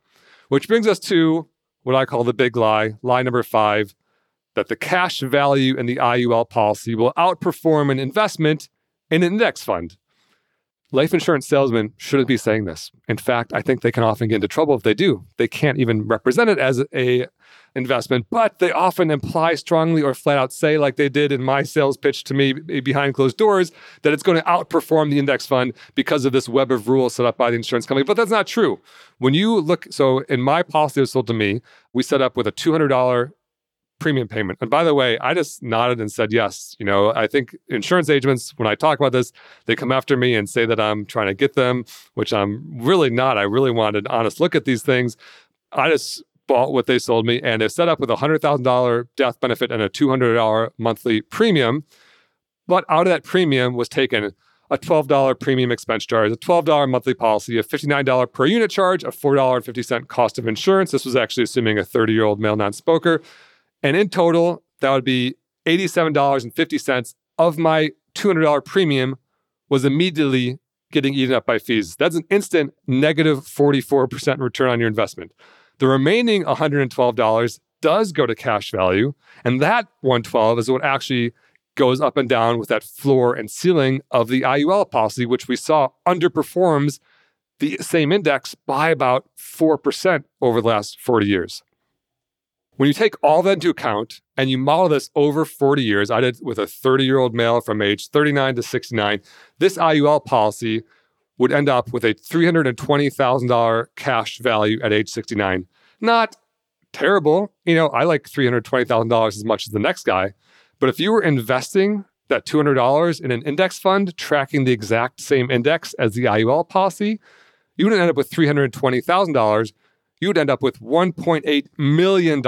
which 0.48 0.68
brings 0.68 0.86
us 0.86 1.00
to 1.00 1.48
what 1.82 1.96
I 1.96 2.04
call 2.04 2.24
the 2.24 2.34
big 2.34 2.56
lie, 2.56 2.94
lie 3.02 3.22
number 3.22 3.42
five, 3.42 3.94
that 4.54 4.68
the 4.68 4.76
cash 4.76 5.20
value 5.20 5.76
in 5.76 5.86
the 5.86 5.96
IUL 5.96 6.48
policy 6.48 6.94
will 6.94 7.12
outperform 7.16 7.90
an 7.90 7.98
investment 7.98 8.68
in 9.10 9.22
an 9.22 9.32
index 9.32 9.62
fund. 9.62 9.96
Life 10.92 11.14
insurance 11.14 11.46
salesmen 11.46 11.92
shouldn't 11.96 12.26
be 12.26 12.36
saying 12.36 12.64
this. 12.64 12.90
In 13.08 13.16
fact, 13.16 13.52
I 13.54 13.62
think 13.62 13.82
they 13.82 13.92
can 13.92 14.02
often 14.02 14.28
get 14.28 14.36
into 14.36 14.48
trouble 14.48 14.74
if 14.74 14.82
they 14.82 14.94
do. 14.94 15.24
They 15.36 15.46
can't 15.46 15.78
even 15.78 16.06
represent 16.06 16.50
it 16.50 16.58
as 16.58 16.84
a 16.92 17.26
investment, 17.76 18.26
but 18.30 18.58
they 18.58 18.72
often 18.72 19.10
imply 19.10 19.54
strongly 19.54 20.02
or 20.02 20.14
flat 20.14 20.38
out 20.38 20.52
say, 20.52 20.78
like 20.78 20.96
they 20.96 21.08
did 21.08 21.30
in 21.30 21.42
my 21.42 21.62
sales 21.62 21.96
pitch 21.96 22.24
to 22.24 22.34
me 22.34 22.52
behind 22.52 23.14
closed 23.14 23.36
doors, 23.36 23.70
that 24.02 24.12
it's 24.12 24.24
going 24.24 24.38
to 24.38 24.44
outperform 24.44 25.10
the 25.10 25.18
index 25.18 25.46
fund 25.46 25.72
because 25.94 26.24
of 26.24 26.32
this 26.32 26.48
web 26.48 26.72
of 26.72 26.88
rules 26.88 27.14
set 27.14 27.26
up 27.26 27.36
by 27.36 27.50
the 27.50 27.56
insurance 27.56 27.86
company. 27.86 28.04
But 28.04 28.16
that's 28.16 28.30
not 28.30 28.48
true. 28.48 28.80
When 29.18 29.34
you 29.34 29.60
look, 29.60 29.86
so 29.90 30.20
in 30.28 30.40
my 30.40 30.64
policy 30.64 30.94
that 30.94 31.02
was 31.02 31.12
sold 31.12 31.28
to 31.28 31.34
me, 31.34 31.60
we 31.92 32.02
set 32.02 32.20
up 32.20 32.36
with 32.36 32.48
a 32.48 32.52
$200 32.52 33.30
premium 34.00 34.26
payment. 34.26 34.58
And 34.60 34.68
by 34.68 34.82
the 34.82 34.94
way, 34.94 35.18
I 35.20 35.34
just 35.34 35.62
nodded 35.62 36.00
and 36.00 36.10
said 36.10 36.32
yes. 36.32 36.74
You 36.78 36.86
know, 36.86 37.12
I 37.14 37.26
think 37.26 37.56
insurance 37.68 38.10
agents, 38.10 38.52
when 38.56 38.66
I 38.66 38.74
talk 38.74 38.98
about 38.98 39.12
this, 39.12 39.32
they 39.66 39.76
come 39.76 39.92
after 39.92 40.16
me 40.16 40.34
and 40.34 40.48
say 40.48 40.66
that 40.66 40.80
I'm 40.80 41.06
trying 41.06 41.28
to 41.28 41.34
get 41.34 41.54
them, 41.54 41.84
which 42.14 42.32
I'm 42.32 42.64
really 42.78 43.10
not. 43.10 43.38
I 43.38 43.42
really 43.42 43.70
wanted 43.70 44.06
an 44.06 44.10
honest 44.10 44.40
look 44.40 44.54
at 44.54 44.64
these 44.64 44.82
things. 44.82 45.16
I 45.72 45.90
just 45.90 46.24
bought 46.48 46.72
what 46.72 46.86
they 46.86 46.98
sold 46.98 47.26
me, 47.26 47.40
and 47.42 47.62
it's 47.62 47.76
set 47.76 47.88
up 47.88 48.00
with 48.00 48.10
a 48.10 48.16
$100,000 48.16 49.04
death 49.16 49.38
benefit 49.38 49.70
and 49.70 49.80
a 49.80 49.88
$200 49.88 50.70
monthly 50.78 51.20
premium. 51.20 51.84
But 52.66 52.84
out 52.88 53.06
of 53.06 53.10
that 53.10 53.22
premium 53.22 53.74
was 53.74 53.88
taken 53.88 54.32
a 54.70 54.78
$12 54.78 55.38
premium 55.40 55.70
expense 55.72 56.06
charge, 56.06 56.32
a 56.32 56.36
$12 56.36 56.88
monthly 56.88 57.14
policy, 57.14 57.58
a 57.58 57.62
$59 57.62 58.32
per 58.32 58.46
unit 58.46 58.70
charge, 58.70 59.02
a 59.02 59.08
$4.50 59.08 60.08
cost 60.08 60.38
of 60.38 60.46
insurance. 60.46 60.92
This 60.92 61.04
was 61.04 61.16
actually 61.16 61.44
assuming 61.44 61.78
a 61.78 61.84
30 61.84 62.12
year 62.12 62.24
old 62.24 62.40
male 62.40 62.56
non 62.56 62.72
smoker. 62.72 63.20
And 63.82 63.96
in 63.96 64.08
total, 64.08 64.62
that 64.80 64.90
would 64.90 65.04
be 65.04 65.34
$87.50 65.66 67.14
of 67.38 67.58
my 67.58 67.90
$200 68.14 68.64
premium 68.64 69.16
was 69.68 69.84
immediately 69.84 70.58
getting 70.92 71.14
eaten 71.14 71.34
up 71.34 71.46
by 71.46 71.58
fees. 71.58 71.96
That's 71.96 72.16
an 72.16 72.24
instant 72.30 72.74
negative 72.86 73.40
44% 73.40 74.38
return 74.38 74.70
on 74.70 74.80
your 74.80 74.88
investment. 74.88 75.32
The 75.78 75.86
remaining 75.86 76.44
$112 76.44 77.60
does 77.80 78.12
go 78.12 78.26
to 78.26 78.34
cash 78.34 78.70
value, 78.70 79.14
and 79.44 79.62
that 79.62 79.86
112 80.00 80.58
is 80.58 80.70
what 80.70 80.84
actually 80.84 81.32
goes 81.76 82.00
up 82.00 82.16
and 82.16 82.28
down 82.28 82.58
with 82.58 82.68
that 82.68 82.82
floor 82.82 83.34
and 83.34 83.50
ceiling 83.50 84.02
of 84.10 84.28
the 84.28 84.42
IUL 84.42 84.90
policy, 84.90 85.24
which 85.24 85.48
we 85.48 85.56
saw 85.56 85.88
underperforms 86.06 86.98
the 87.60 87.78
same 87.80 88.12
index 88.12 88.54
by 88.54 88.90
about 88.90 89.28
4% 89.38 90.24
over 90.40 90.60
the 90.60 90.68
last 90.68 91.00
40 91.00 91.26
years. 91.26 91.62
When 92.80 92.86
you 92.86 92.94
take 92.94 93.14
all 93.22 93.42
that 93.42 93.52
into 93.52 93.68
account 93.68 94.22
and 94.38 94.48
you 94.48 94.56
model 94.56 94.88
this 94.88 95.10
over 95.14 95.44
40 95.44 95.82
years, 95.82 96.10
I 96.10 96.22
did 96.22 96.38
with 96.40 96.58
a 96.58 96.66
30 96.66 97.04
year 97.04 97.18
old 97.18 97.34
male 97.34 97.60
from 97.60 97.82
age 97.82 98.08
39 98.08 98.54
to 98.54 98.62
69, 98.62 99.20
this 99.58 99.76
IUL 99.76 100.24
policy 100.24 100.84
would 101.36 101.52
end 101.52 101.68
up 101.68 101.92
with 101.92 102.06
a 102.06 102.14
$320,000 102.14 103.86
cash 103.96 104.38
value 104.38 104.80
at 104.82 104.94
age 104.94 105.10
69. 105.10 105.66
Not 106.00 106.36
terrible. 106.94 107.52
You 107.66 107.74
know, 107.74 107.88
I 107.88 108.04
like 108.04 108.22
$320,000 108.22 109.26
as 109.26 109.44
much 109.44 109.66
as 109.66 109.74
the 109.74 109.78
next 109.78 110.04
guy. 110.04 110.32
But 110.78 110.88
if 110.88 110.98
you 110.98 111.12
were 111.12 111.22
investing 111.22 112.06
that 112.28 112.46
$200 112.46 113.20
in 113.20 113.30
an 113.30 113.42
index 113.42 113.78
fund 113.78 114.16
tracking 114.16 114.64
the 114.64 114.72
exact 114.72 115.20
same 115.20 115.50
index 115.50 115.92
as 115.98 116.14
the 116.14 116.24
IUL 116.24 116.66
policy, 116.66 117.20
you 117.76 117.84
wouldn't 117.84 118.00
end 118.00 118.08
up 118.08 118.16
with 118.16 118.30
$320,000. 118.30 119.72
You 120.20 120.28
would 120.28 120.38
end 120.38 120.50
up 120.50 120.62
with 120.62 120.80
$1.8 120.80 121.66
million. 121.78 122.42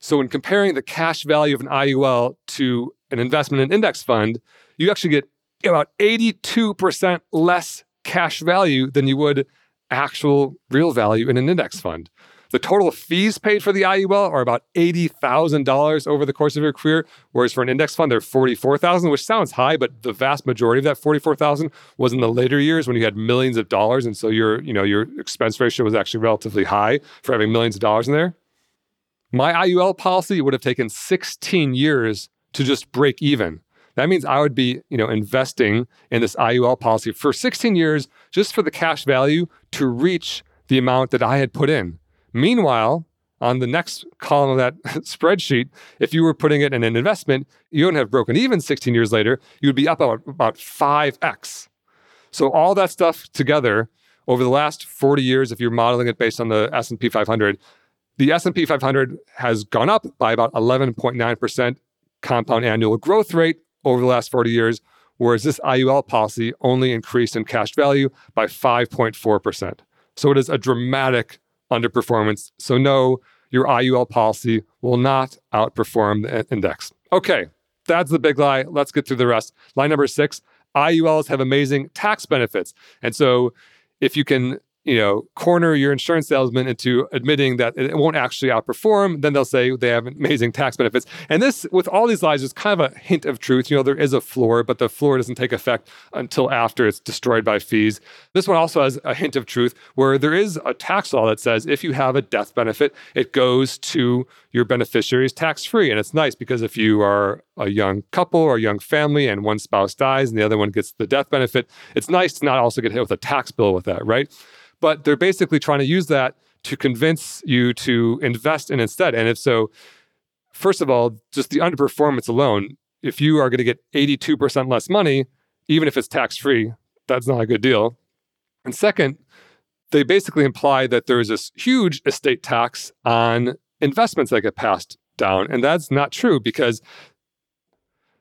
So, 0.00 0.18
when 0.18 0.28
comparing 0.28 0.74
the 0.74 0.82
cash 0.82 1.24
value 1.24 1.54
of 1.54 1.60
an 1.60 1.68
IUL 1.68 2.36
to 2.48 2.92
an 3.10 3.18
investment 3.18 3.62
in 3.62 3.72
index 3.72 4.02
fund, 4.02 4.40
you 4.76 4.90
actually 4.90 5.10
get 5.10 5.28
about 5.64 5.90
82% 5.98 7.20
less 7.32 7.84
cash 8.04 8.40
value 8.40 8.90
than 8.90 9.06
you 9.06 9.16
would 9.16 9.46
actual 9.90 10.54
real 10.70 10.92
value 10.92 11.28
in 11.28 11.36
an 11.36 11.48
index 11.48 11.80
fund. 11.80 12.10
The 12.50 12.58
total 12.58 12.90
fees 12.90 13.36
paid 13.36 13.62
for 13.62 13.72
the 13.72 13.82
IUL 13.82 14.30
are 14.30 14.40
about 14.40 14.64
$80,000 14.74 16.06
over 16.06 16.24
the 16.24 16.32
course 16.32 16.56
of 16.56 16.62
your 16.62 16.72
career, 16.72 17.06
whereas 17.32 17.52
for 17.52 17.62
an 17.62 17.68
index 17.68 17.94
fund, 17.94 18.10
they're 18.10 18.22
44,000, 18.22 19.10
which 19.10 19.24
sounds 19.24 19.52
high, 19.52 19.76
but 19.76 20.02
the 20.02 20.14
vast 20.14 20.46
majority 20.46 20.78
of 20.78 20.84
that 20.84 20.96
44,000 20.96 21.70
was 21.98 22.14
in 22.14 22.20
the 22.20 22.32
later 22.32 22.58
years 22.58 22.86
when 22.86 22.96
you 22.96 23.04
had 23.04 23.16
millions 23.16 23.58
of 23.58 23.68
dollars. 23.68 24.06
And 24.06 24.16
so 24.16 24.28
your, 24.28 24.62
you 24.62 24.72
know, 24.72 24.82
your 24.82 25.06
expense 25.20 25.60
ratio 25.60 25.84
was 25.84 25.94
actually 25.94 26.20
relatively 26.20 26.64
high 26.64 27.00
for 27.22 27.32
having 27.32 27.52
millions 27.52 27.76
of 27.76 27.80
dollars 27.80 28.08
in 28.08 28.14
there. 28.14 28.34
My 29.30 29.52
IUL 29.52 29.98
policy 29.98 30.40
would 30.40 30.54
have 30.54 30.62
taken 30.62 30.88
16 30.88 31.74
years 31.74 32.30
to 32.54 32.64
just 32.64 32.90
break 32.92 33.20
even. 33.20 33.60
That 33.96 34.08
means 34.08 34.24
I 34.24 34.40
would 34.40 34.54
be, 34.54 34.80
you 34.88 34.96
know, 34.96 35.08
investing 35.10 35.86
in 36.10 36.22
this 36.22 36.34
IUL 36.36 36.80
policy 36.80 37.12
for 37.12 37.32
16 37.34 37.76
years 37.76 38.08
just 38.30 38.54
for 38.54 38.62
the 38.62 38.70
cash 38.70 39.04
value 39.04 39.48
to 39.72 39.86
reach 39.86 40.44
the 40.68 40.78
amount 40.78 41.10
that 41.10 41.22
I 41.22 41.38
had 41.38 41.52
put 41.52 41.68
in. 41.68 41.98
Meanwhile, 42.32 43.06
on 43.40 43.60
the 43.60 43.66
next 43.66 44.04
column 44.18 44.50
of 44.50 44.56
that 44.58 44.82
spreadsheet, 45.04 45.68
if 46.00 46.12
you 46.12 46.22
were 46.22 46.34
putting 46.34 46.60
it 46.60 46.74
in 46.74 46.82
an 46.84 46.96
investment, 46.96 47.46
you 47.70 47.84
wouldn't 47.84 47.98
have 47.98 48.10
broken 48.10 48.36
even 48.36 48.60
16 48.60 48.94
years 48.94 49.12
later. 49.12 49.40
You 49.60 49.68
would 49.68 49.76
be 49.76 49.88
up 49.88 50.00
about, 50.00 50.22
about 50.26 50.56
5x. 50.56 51.68
So 52.30 52.50
all 52.50 52.74
that 52.74 52.90
stuff 52.90 53.28
together 53.32 53.88
over 54.26 54.42
the 54.42 54.50
last 54.50 54.84
40 54.84 55.22
years, 55.22 55.52
if 55.52 55.60
you're 55.60 55.70
modeling 55.70 56.08
it 56.08 56.18
based 56.18 56.40
on 56.40 56.48
the 56.48 56.68
S&P 56.72 57.08
500, 57.08 57.58
the 58.18 58.32
S&P 58.32 58.66
500 58.66 59.16
has 59.36 59.64
gone 59.64 59.88
up 59.88 60.06
by 60.18 60.32
about 60.32 60.52
11.9% 60.52 61.76
compound 62.20 62.64
annual 62.64 62.96
growth 62.98 63.32
rate 63.32 63.58
over 63.84 64.00
the 64.00 64.06
last 64.06 64.30
40 64.30 64.50
years, 64.50 64.80
whereas 65.16 65.44
this 65.44 65.60
IUL 65.60 66.06
policy 66.06 66.52
only 66.60 66.92
increased 66.92 67.36
in 67.36 67.44
cash 67.44 67.74
value 67.74 68.10
by 68.34 68.46
5.4%. 68.46 69.78
So 70.16 70.30
it 70.32 70.36
is 70.36 70.48
a 70.48 70.58
dramatic 70.58 71.38
underperformance. 71.70 72.52
So, 72.58 72.78
no, 72.78 73.18
your 73.50 73.66
IUL 73.66 74.08
policy 74.08 74.62
will 74.82 74.96
not 74.96 75.38
outperform 75.52 76.22
the 76.22 76.46
index. 76.52 76.92
Okay, 77.12 77.46
that's 77.86 78.10
the 78.10 78.18
big 78.18 78.38
lie. 78.38 78.62
Let's 78.62 78.92
get 78.92 79.06
through 79.06 79.16
the 79.16 79.26
rest. 79.26 79.54
Line 79.74 79.90
number 79.90 80.06
six 80.06 80.42
IULs 80.76 81.28
have 81.28 81.40
amazing 81.40 81.88
tax 81.90 82.26
benefits. 82.26 82.74
And 83.02 83.14
so, 83.16 83.52
if 84.00 84.16
you 84.16 84.24
can 84.24 84.60
you 84.88 84.96
know, 84.96 85.28
corner 85.34 85.74
your 85.74 85.92
insurance 85.92 86.28
salesman 86.28 86.66
into 86.66 87.06
admitting 87.12 87.58
that 87.58 87.76
it 87.76 87.94
won't 87.94 88.16
actually 88.16 88.50
outperform, 88.50 89.20
then 89.20 89.34
they'll 89.34 89.44
say 89.44 89.76
they 89.76 89.88
have 89.88 90.06
amazing 90.06 90.50
tax 90.50 90.78
benefits. 90.78 91.04
And 91.28 91.42
this, 91.42 91.66
with 91.70 91.86
all 91.88 92.06
these 92.06 92.22
lies, 92.22 92.42
is 92.42 92.54
kind 92.54 92.80
of 92.80 92.90
a 92.90 92.98
hint 92.98 93.26
of 93.26 93.38
truth. 93.38 93.70
You 93.70 93.76
know, 93.76 93.82
there 93.82 93.98
is 93.98 94.14
a 94.14 94.22
floor, 94.22 94.62
but 94.62 94.78
the 94.78 94.88
floor 94.88 95.18
doesn't 95.18 95.34
take 95.34 95.52
effect 95.52 95.90
until 96.14 96.50
after 96.50 96.86
it's 96.86 97.00
destroyed 97.00 97.44
by 97.44 97.58
fees. 97.58 98.00
This 98.32 98.48
one 98.48 98.56
also 98.56 98.82
has 98.82 98.98
a 99.04 99.14
hint 99.14 99.36
of 99.36 99.44
truth 99.44 99.74
where 99.94 100.16
there 100.16 100.32
is 100.32 100.58
a 100.64 100.72
tax 100.72 101.12
law 101.12 101.26
that 101.26 101.38
says 101.38 101.66
if 101.66 101.84
you 101.84 101.92
have 101.92 102.16
a 102.16 102.22
death 102.22 102.54
benefit, 102.54 102.94
it 103.14 103.34
goes 103.34 103.76
to 103.78 104.26
your 104.52 104.64
beneficiaries 104.64 105.34
tax 105.34 105.66
free. 105.66 105.90
And 105.90 106.00
it's 106.00 106.14
nice 106.14 106.34
because 106.34 106.62
if 106.62 106.78
you 106.78 107.02
are 107.02 107.44
a 107.58 107.68
young 107.68 108.04
couple 108.10 108.40
or 108.40 108.56
a 108.56 108.60
young 108.60 108.78
family 108.78 109.28
and 109.28 109.44
one 109.44 109.58
spouse 109.58 109.94
dies 109.94 110.30
and 110.30 110.38
the 110.38 110.44
other 110.44 110.56
one 110.56 110.70
gets 110.70 110.92
the 110.92 111.06
death 111.06 111.28
benefit, 111.28 111.68
it's 111.94 112.08
nice 112.08 112.32
to 112.38 112.46
not 112.46 112.56
also 112.56 112.80
get 112.80 112.92
hit 112.92 113.00
with 113.00 113.10
a 113.10 113.18
tax 113.18 113.50
bill 113.50 113.74
with 113.74 113.84
that, 113.84 114.06
right? 114.06 114.32
But 114.80 115.04
they're 115.04 115.16
basically 115.16 115.58
trying 115.58 115.80
to 115.80 115.84
use 115.84 116.06
that 116.06 116.34
to 116.64 116.76
convince 116.76 117.42
you 117.44 117.72
to 117.74 118.18
invest 118.22 118.70
in 118.70 118.80
instead. 118.80 119.14
And 119.14 119.28
if 119.28 119.38
so, 119.38 119.70
first 120.52 120.80
of 120.80 120.90
all, 120.90 121.18
just 121.32 121.50
the 121.50 121.58
underperformance 121.58 122.28
alone, 122.28 122.76
if 123.02 123.20
you 123.20 123.38
are 123.38 123.48
going 123.48 123.58
to 123.58 123.64
get 123.64 123.78
82% 123.94 124.70
less 124.70 124.88
money, 124.88 125.26
even 125.68 125.88
if 125.88 125.96
it's 125.96 126.08
tax 126.08 126.36
free, 126.36 126.72
that's 127.06 127.26
not 127.26 127.40
a 127.40 127.46
good 127.46 127.60
deal. 127.60 127.96
And 128.64 128.74
second, 128.74 129.18
they 129.90 130.02
basically 130.02 130.44
imply 130.44 130.86
that 130.88 131.06
there 131.06 131.20
is 131.20 131.28
this 131.28 131.52
huge 131.56 132.02
estate 132.04 132.42
tax 132.42 132.92
on 133.04 133.54
investments 133.80 134.30
that 134.30 134.42
get 134.42 134.56
passed 134.56 134.98
down. 135.16 135.46
And 135.50 135.62
that's 135.62 135.90
not 135.90 136.12
true 136.12 136.40
because 136.40 136.80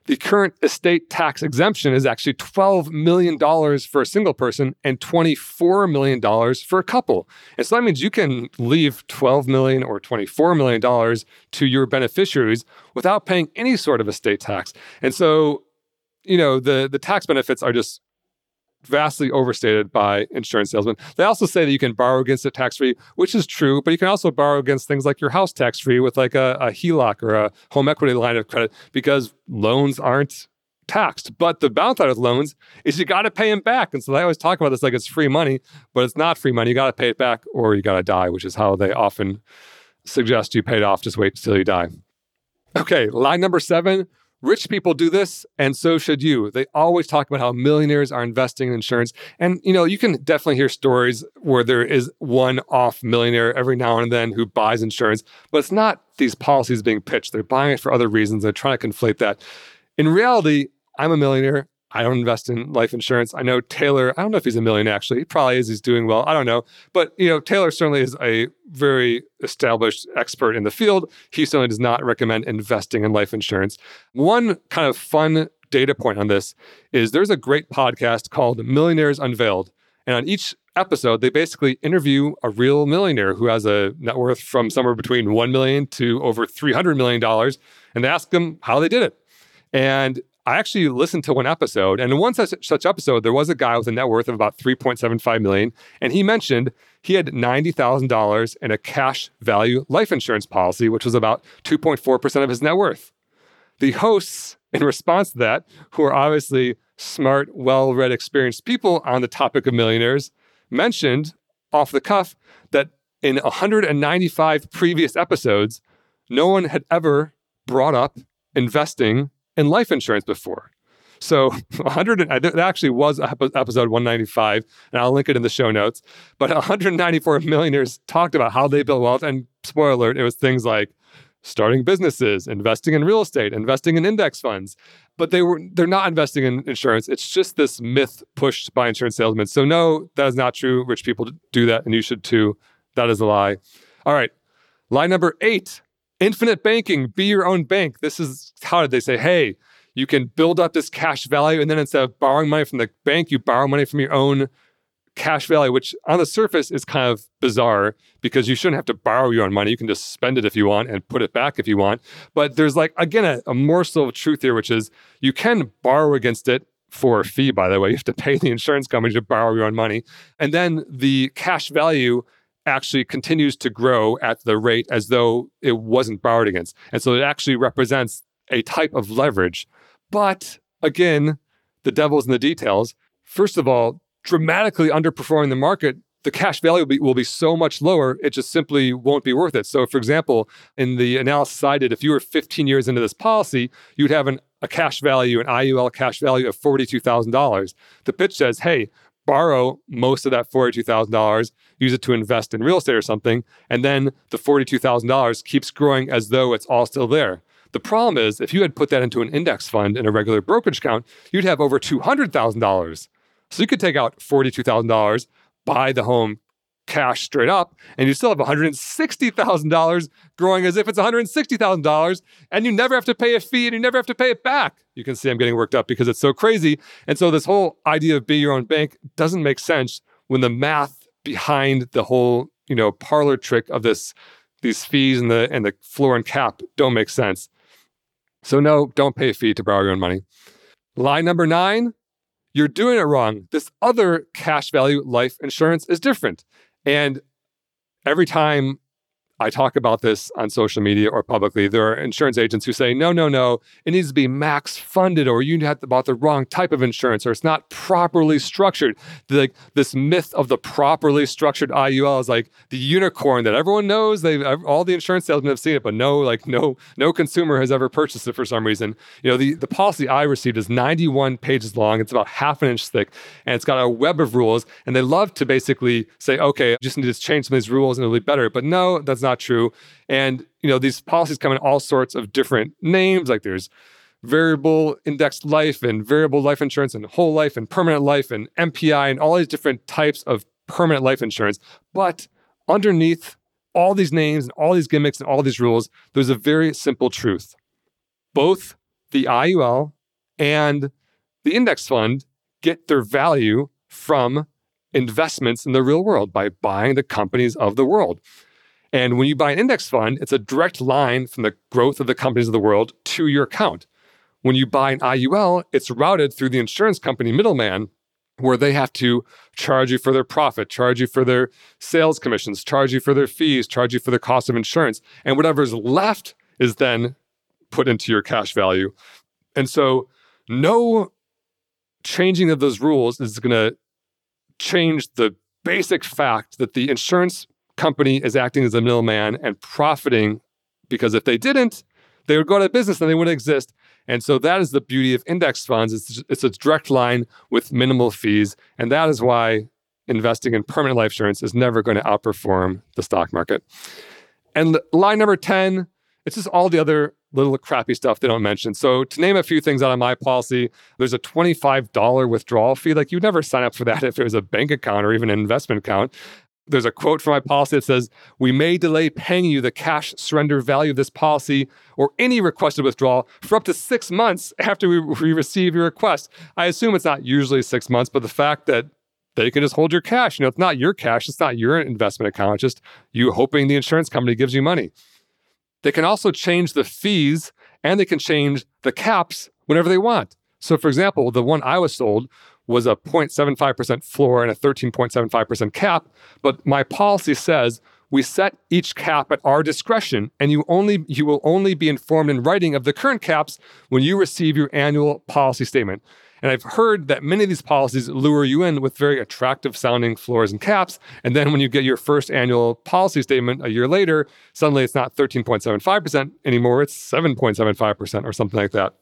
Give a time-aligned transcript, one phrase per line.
[0.07, 3.37] the current estate tax exemption is actually $12 million
[3.79, 7.29] for a single person and $24 million for a couple.
[7.57, 11.17] And so that means you can leave 12 million or $24 million
[11.51, 12.63] to your beneficiaries
[12.95, 14.73] without paying any sort of estate tax.
[15.01, 15.63] And so,
[16.23, 18.01] you know, the, the tax benefits are just
[18.87, 20.95] vastly overstated by insurance salesmen.
[21.15, 23.91] They also say that you can borrow against it tax free, which is true, but
[23.91, 26.67] you can also borrow against things like your house tax free with like a, a
[26.67, 30.47] HELOC or a home equity line of credit because loans aren't
[30.87, 31.37] taxed.
[31.37, 33.93] But the downside with loans is you got to pay them back.
[33.93, 35.59] And so they always talk about this like it's free money,
[35.93, 36.71] but it's not free money.
[36.71, 38.91] You got to pay it back or you got to die, which is how they
[38.91, 39.41] often
[40.05, 41.01] suggest you pay it off.
[41.01, 41.89] Just wait until you die.
[42.77, 44.07] Okay, line number seven
[44.43, 46.51] Rich people do this, and so should you.
[46.51, 49.11] They always talk about how millionaires are investing in insurance.
[49.39, 53.75] And, you know, you can definitely hear stories where there is one off millionaire every
[53.75, 57.33] now and then who buys insurance, but it's not these policies being pitched.
[57.33, 58.43] They're buying it for other reasons.
[58.43, 59.41] They're trying to conflate that.
[59.97, 60.67] In reality,
[60.99, 61.67] I'm a millionaire.
[61.97, 63.33] I don't invest in life insurance.
[63.33, 65.19] I know Taylor, I don't know if he's a millionaire actually.
[65.19, 65.67] He probably is.
[65.67, 66.23] He's doing well.
[66.27, 66.63] I don't know.
[66.93, 71.11] But, you know, Taylor certainly is a very established expert in the field.
[71.31, 73.79] He certainly does not recommend investing in life insurance.
[74.13, 76.53] One kind of fun data point on this
[76.91, 79.71] is there's a great podcast called Millionaires Unveiled.
[80.05, 84.39] And on each episode, they basically interview a real millionaire who has a net worth
[84.39, 87.23] from somewhere between 1 million to over $300 million.
[87.95, 89.17] And they ask them how they did it.
[89.73, 93.49] And I actually listened to one episode, and in one such, such episode, there was
[93.49, 97.27] a guy with a net worth of about 3.75 million, and he mentioned he had
[97.27, 102.77] $90,000 in a cash value life insurance policy, which was about 2.4% of his net
[102.77, 103.11] worth.
[103.79, 109.21] The hosts, in response to that, who are obviously smart, well read, experienced people on
[109.21, 110.31] the topic of millionaires,
[110.69, 111.33] mentioned
[111.73, 112.37] off the cuff
[112.71, 115.81] that in 195 previous episodes,
[116.29, 117.33] no one had ever
[117.65, 118.17] brought up
[118.55, 120.71] investing in life insurance before.
[121.19, 126.01] So 100 that actually was episode 195 and I'll link it in the show notes.
[126.37, 130.63] But 194 millionaires talked about how they build wealth and spoiler alert it was things
[130.63, 130.91] like
[131.43, 134.75] starting businesses, investing in real estate, investing in index funds.
[135.17, 137.07] But they were they're not investing in insurance.
[137.07, 139.47] It's just this myth pushed by insurance salesmen.
[139.47, 140.85] So no, that is not true.
[140.85, 142.57] Rich people do that and you should too.
[142.95, 143.57] That is a lie.
[144.05, 144.31] All right.
[144.89, 145.81] Lie number 8
[146.19, 147.99] Infinite banking, be your own bank.
[147.99, 149.55] This is how did they say, hey,
[149.93, 152.89] you can build up this cash value, and then instead of borrowing money from the
[153.03, 154.47] bank, you borrow money from your own
[155.15, 158.93] cash value, which on the surface is kind of bizarre because you shouldn't have to
[158.93, 159.71] borrow your own money.
[159.71, 162.01] You can just spend it if you want and put it back if you want.
[162.35, 166.13] But there's like, again, a, a morsel of truth here, which is you can borrow
[166.13, 167.89] against it for a fee, by the way.
[167.89, 170.03] You have to pay the insurance company to borrow your own money.
[170.39, 172.23] And then the cash value
[172.67, 176.75] actually continues to grow at the rate as though it wasn't borrowed against.
[176.91, 179.67] And so it actually represents a type of leverage.
[180.11, 181.37] But again,
[181.83, 182.95] the devil's in the details.
[183.23, 187.55] First of all, dramatically underperforming the market, the cash value will be, will be so
[187.55, 189.65] much lower, it just simply won't be worth it.
[189.65, 193.13] So, for example, in the analysis I did, if you were 15 years into this
[193.13, 197.73] policy, you'd have an, a cash value, an IUL cash value of $42,000.
[198.03, 198.89] The pitch says, hey,
[199.25, 203.83] borrow most of that $42,000, use it to invest in real estate or something, and
[203.83, 207.41] then the $42,000 keeps growing as though it's all still there.
[207.73, 210.41] The problem is, if you had put that into an index fund in a regular
[210.41, 213.07] brokerage account, you'd have over $200,000.
[213.49, 215.27] So you could take out $42,000,
[215.65, 216.39] buy the home,
[216.87, 222.71] cash straight up, and you still have $160,000 growing as if it's $160,000, and you
[222.71, 224.77] never have to pay a fee and you never have to pay it back.
[224.95, 226.79] You can see I'm getting worked up because it's so crazy.
[227.05, 230.49] And so this whole idea of be your own bank doesn't make sense when the
[230.49, 230.96] math
[231.27, 234.13] behind the whole, you know, parlor trick of this
[234.61, 237.49] these fees and the and the floor and cap don't make sense.
[238.43, 240.21] So no, don't pay a fee to borrow your own money.
[240.95, 241.91] Line number 9,
[242.53, 243.49] you're doing it wrong.
[243.51, 246.45] This other cash value life insurance is different.
[246.85, 247.19] And
[248.05, 248.79] every time
[249.39, 251.67] I talk about this on social media or publicly.
[251.67, 255.27] There are insurance agents who say, no, no, no, it needs to be max funded,
[255.27, 258.97] or you bought the wrong type of insurance, or it's not properly structured.
[259.29, 264.21] Like this myth of the properly structured IUL is like the unicorn that everyone knows.
[264.21, 267.71] They all the insurance salesmen have seen it, but no, like no, no consumer has
[267.71, 268.95] ever purchased it for some reason.
[269.23, 272.01] You know, the, the policy I received is 91 pages long.
[272.01, 273.11] It's about half an inch thick,
[273.45, 274.65] and it's got a web of rules.
[274.85, 277.97] And they love to basically say, okay, just need to change some of these rules
[277.97, 278.49] and it'll be better.
[278.49, 279.71] But no, that's not true.
[280.09, 283.29] And you know, these policies come in all sorts of different names.
[283.29, 283.69] Like there's
[284.23, 289.11] variable indexed life and variable life insurance and whole life and permanent life and MPI
[289.11, 291.59] and all these different types of permanent life insurance.
[291.93, 292.27] But
[292.67, 293.35] underneath
[293.73, 297.09] all these names and all these gimmicks and all these rules, there's a very simple
[297.09, 297.55] truth.
[298.33, 298.75] Both
[299.11, 299.93] the IUL
[300.37, 300.91] and
[301.43, 302.25] the index fund
[302.61, 304.47] get their value from
[304.93, 308.19] investments in the real world by buying the companies of the world.
[308.93, 312.07] And when you buy an index fund, it's a direct line from the growth of
[312.07, 313.87] the companies of the world to your account.
[314.41, 317.89] When you buy an IUL, it's routed through the insurance company middleman
[318.39, 322.63] where they have to charge you for their profit, charge you for their sales commissions,
[322.63, 325.01] charge you for their fees, charge you for the cost of insurance.
[325.25, 327.15] And whatever's left is then
[327.71, 328.93] put into your cash value.
[329.55, 330.07] And so,
[330.47, 331.11] no
[332.03, 333.75] changing of those rules is going to
[334.59, 340.41] change the basic fact that the insurance company is acting as a middleman and profiting
[340.89, 341.83] because if they didn't,
[342.27, 343.73] they would go out of business and they wouldn't exist.
[344.07, 345.93] And so that is the beauty of index funds.
[345.93, 348.55] It's, it's a direct line with minimal fees.
[348.77, 349.67] And that is why
[350.07, 353.63] investing in permanent life insurance is never going to outperform the stock market.
[354.55, 355.87] And line number 10,
[356.25, 358.73] it's just all the other little crappy stuff they don't mention.
[358.73, 362.93] So to name a few things out of my policy, there's a $25 withdrawal fee.
[362.93, 365.29] Like you'd never sign up for that if it was a bank account or even
[365.29, 366.13] an investment account.
[366.67, 370.13] There's a quote from my policy that says, We may delay paying you the cash
[370.17, 374.89] surrender value of this policy or any requested withdrawal for up to six months after
[374.89, 376.29] we, we receive your request.
[376.57, 378.87] I assume it's not usually six months, but the fact that
[379.37, 380.39] they can just hold your cash.
[380.39, 382.81] You know, it's not your cash, it's not your investment account, it's just
[383.13, 384.91] you hoping the insurance company gives you money.
[385.83, 387.53] They can also change the fees
[387.83, 390.35] and they can change the caps whenever they want.
[390.59, 392.27] So, for example, the one I was sold
[392.67, 396.07] was a 0.75% floor and a 13.75% cap.
[396.41, 401.25] But my policy says we set each cap at our discretion, and you only you
[401.25, 405.19] will only be informed in writing of the current caps when you receive your annual
[405.27, 406.01] policy statement.
[406.41, 410.15] And I've heard that many of these policies lure you in with very attractive sounding
[410.15, 410.99] floors and caps.
[411.23, 414.95] And then when you get your first annual policy statement a year later, suddenly it's
[414.95, 418.93] not 13.75% anymore, it's 7.75% or something like that.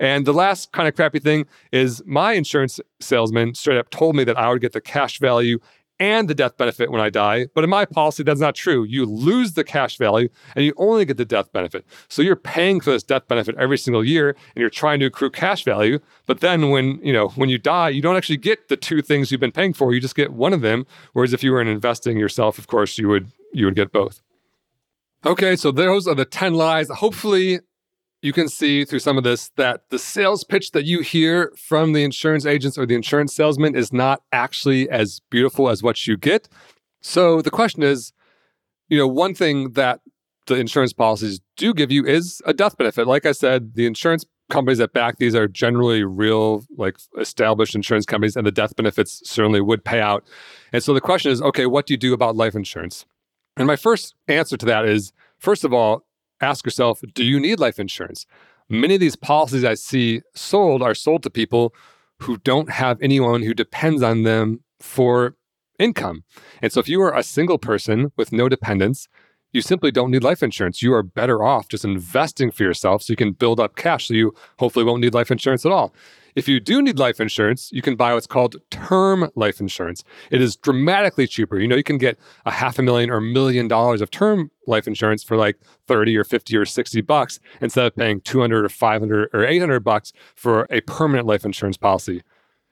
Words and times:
And 0.00 0.26
the 0.26 0.32
last 0.32 0.72
kind 0.72 0.88
of 0.88 0.96
crappy 0.96 1.20
thing 1.20 1.46
is 1.70 2.02
my 2.06 2.32
insurance 2.32 2.80
salesman 3.00 3.54
straight 3.54 3.78
up 3.78 3.90
told 3.90 4.16
me 4.16 4.24
that 4.24 4.38
I 4.38 4.48
would 4.48 4.62
get 4.62 4.72
the 4.72 4.80
cash 4.80 5.20
value 5.20 5.60
and 6.00 6.28
the 6.28 6.34
death 6.34 6.56
benefit 6.56 6.90
when 6.90 7.02
I 7.02 7.10
die. 7.10 7.48
But 7.54 7.62
in 7.62 7.68
my 7.68 7.84
policy, 7.84 8.22
that's 8.22 8.40
not 8.40 8.54
true. 8.54 8.84
You 8.84 9.04
lose 9.04 9.52
the 9.52 9.62
cash 9.62 9.98
value 9.98 10.30
and 10.56 10.64
you 10.64 10.72
only 10.78 11.04
get 11.04 11.18
the 11.18 11.26
death 11.26 11.52
benefit. 11.52 11.84
So 12.08 12.22
you're 12.22 12.36
paying 12.36 12.80
for 12.80 12.90
this 12.90 13.02
death 13.02 13.28
benefit 13.28 13.54
every 13.58 13.76
single 13.76 14.02
year 14.02 14.30
and 14.30 14.56
you're 14.56 14.70
trying 14.70 15.00
to 15.00 15.06
accrue 15.06 15.30
cash 15.30 15.62
value. 15.62 15.98
But 16.24 16.40
then 16.40 16.70
when, 16.70 16.98
you 17.04 17.12
know, 17.12 17.28
when 17.28 17.50
you 17.50 17.58
die, 17.58 17.90
you 17.90 18.00
don't 18.00 18.16
actually 18.16 18.38
get 18.38 18.68
the 18.68 18.78
two 18.78 19.02
things 19.02 19.30
you've 19.30 19.42
been 19.42 19.52
paying 19.52 19.74
for. 19.74 19.92
You 19.92 20.00
just 20.00 20.16
get 20.16 20.32
one 20.32 20.54
of 20.54 20.62
them. 20.62 20.86
Whereas 21.12 21.34
if 21.34 21.44
you 21.44 21.52
were 21.52 21.60
investing 21.60 22.16
yourself, 22.16 22.58
of 22.58 22.66
course, 22.66 22.96
you 22.96 23.06
would 23.08 23.30
you 23.52 23.66
would 23.66 23.76
get 23.76 23.92
both. 23.92 24.22
Okay, 25.26 25.54
so 25.54 25.70
those 25.70 26.06
are 26.06 26.14
the 26.14 26.24
10 26.24 26.54
lies. 26.54 26.88
Hopefully 26.88 27.60
you 28.22 28.32
can 28.32 28.48
see 28.48 28.84
through 28.84 28.98
some 28.98 29.16
of 29.16 29.24
this 29.24 29.50
that 29.56 29.82
the 29.90 29.98
sales 29.98 30.44
pitch 30.44 30.72
that 30.72 30.84
you 30.84 31.00
hear 31.00 31.52
from 31.56 31.92
the 31.92 32.04
insurance 32.04 32.44
agents 32.44 32.76
or 32.76 32.86
the 32.86 32.94
insurance 32.94 33.34
salesman 33.34 33.74
is 33.74 33.92
not 33.92 34.22
actually 34.32 34.88
as 34.90 35.20
beautiful 35.30 35.68
as 35.70 35.82
what 35.82 36.06
you 36.06 36.16
get. 36.16 36.48
So 37.00 37.40
the 37.40 37.50
question 37.50 37.82
is, 37.82 38.12
you 38.88 38.98
know, 38.98 39.06
one 39.06 39.34
thing 39.34 39.72
that 39.72 40.00
the 40.46 40.56
insurance 40.56 40.92
policies 40.92 41.40
do 41.56 41.72
give 41.72 41.90
you 41.90 42.04
is 42.04 42.42
a 42.44 42.52
death 42.52 42.76
benefit. 42.76 43.06
Like 43.06 43.24
I 43.24 43.32
said, 43.32 43.74
the 43.74 43.86
insurance 43.86 44.26
companies 44.50 44.78
that 44.78 44.92
back 44.92 45.18
these 45.18 45.34
are 45.34 45.48
generally 45.48 46.02
real, 46.02 46.64
like 46.76 46.98
established 47.18 47.74
insurance 47.74 48.04
companies, 48.04 48.36
and 48.36 48.46
the 48.46 48.50
death 48.50 48.74
benefits 48.76 49.22
certainly 49.24 49.60
would 49.60 49.84
pay 49.84 50.00
out. 50.00 50.24
And 50.72 50.82
so 50.82 50.92
the 50.92 51.00
question 51.00 51.30
is, 51.30 51.40
okay, 51.40 51.66
what 51.66 51.86
do 51.86 51.94
you 51.94 51.98
do 51.98 52.12
about 52.12 52.36
life 52.36 52.54
insurance? 52.54 53.06
And 53.56 53.66
my 53.66 53.76
first 53.76 54.14
answer 54.28 54.56
to 54.56 54.66
that 54.66 54.84
is, 54.84 55.12
first 55.38 55.64
of 55.64 55.72
all, 55.72 56.04
ask 56.40 56.64
yourself 56.64 57.00
do 57.14 57.24
you 57.24 57.40
need 57.40 57.60
life 57.60 57.78
insurance? 57.78 58.26
Many 58.68 58.94
of 58.94 59.00
these 59.00 59.16
policies 59.16 59.64
I 59.64 59.74
see 59.74 60.22
sold 60.34 60.82
are 60.82 60.94
sold 60.94 61.22
to 61.24 61.30
people 61.30 61.74
who 62.20 62.36
don't 62.38 62.70
have 62.70 63.00
anyone 63.02 63.42
who 63.42 63.54
depends 63.54 64.02
on 64.02 64.22
them 64.22 64.62
for 64.78 65.36
income. 65.78 66.24
And 66.62 66.72
so 66.72 66.80
if 66.80 66.88
you 66.88 67.00
are 67.02 67.16
a 67.16 67.22
single 67.22 67.58
person 67.58 68.12
with 68.16 68.32
no 68.32 68.48
dependents, 68.48 69.08
you 69.52 69.62
simply 69.62 69.90
don't 69.90 70.10
need 70.10 70.22
life 70.22 70.42
insurance. 70.42 70.82
You 70.82 70.94
are 70.94 71.02
better 71.02 71.42
off 71.42 71.68
just 71.68 71.84
investing 71.84 72.50
for 72.50 72.62
yourself 72.62 73.02
so 73.02 73.12
you 73.12 73.16
can 73.16 73.32
build 73.32 73.58
up 73.58 73.74
cash 73.74 74.06
so 74.08 74.14
you 74.14 74.34
hopefully 74.58 74.84
won't 74.84 75.00
need 75.00 75.14
life 75.14 75.30
insurance 75.30 75.66
at 75.66 75.72
all. 75.72 75.92
If 76.34 76.48
you 76.48 76.60
do 76.60 76.82
need 76.82 76.98
life 76.98 77.20
insurance, 77.20 77.70
you 77.72 77.82
can 77.82 77.96
buy 77.96 78.14
what's 78.14 78.26
called 78.26 78.56
term 78.70 79.30
life 79.34 79.60
insurance. 79.60 80.04
It 80.30 80.40
is 80.40 80.56
dramatically 80.56 81.26
cheaper. 81.26 81.58
You 81.58 81.68
know, 81.68 81.76
you 81.76 81.82
can 81.82 81.98
get 81.98 82.18
a 82.46 82.50
half 82.50 82.78
a 82.78 82.82
million 82.82 83.10
or 83.10 83.16
a 83.16 83.22
million 83.22 83.68
dollars 83.68 84.00
of 84.00 84.10
term 84.10 84.50
life 84.66 84.86
insurance 84.86 85.22
for 85.22 85.36
like 85.36 85.56
30 85.86 86.16
or 86.16 86.24
50 86.24 86.56
or 86.56 86.64
60 86.64 87.00
bucks 87.02 87.40
instead 87.60 87.86
of 87.86 87.96
paying 87.96 88.20
200 88.20 88.64
or 88.64 88.68
500 88.68 89.28
or 89.32 89.44
800 89.44 89.80
bucks 89.80 90.12
for 90.34 90.66
a 90.70 90.80
permanent 90.82 91.26
life 91.26 91.44
insurance 91.44 91.76
policy. 91.76 92.22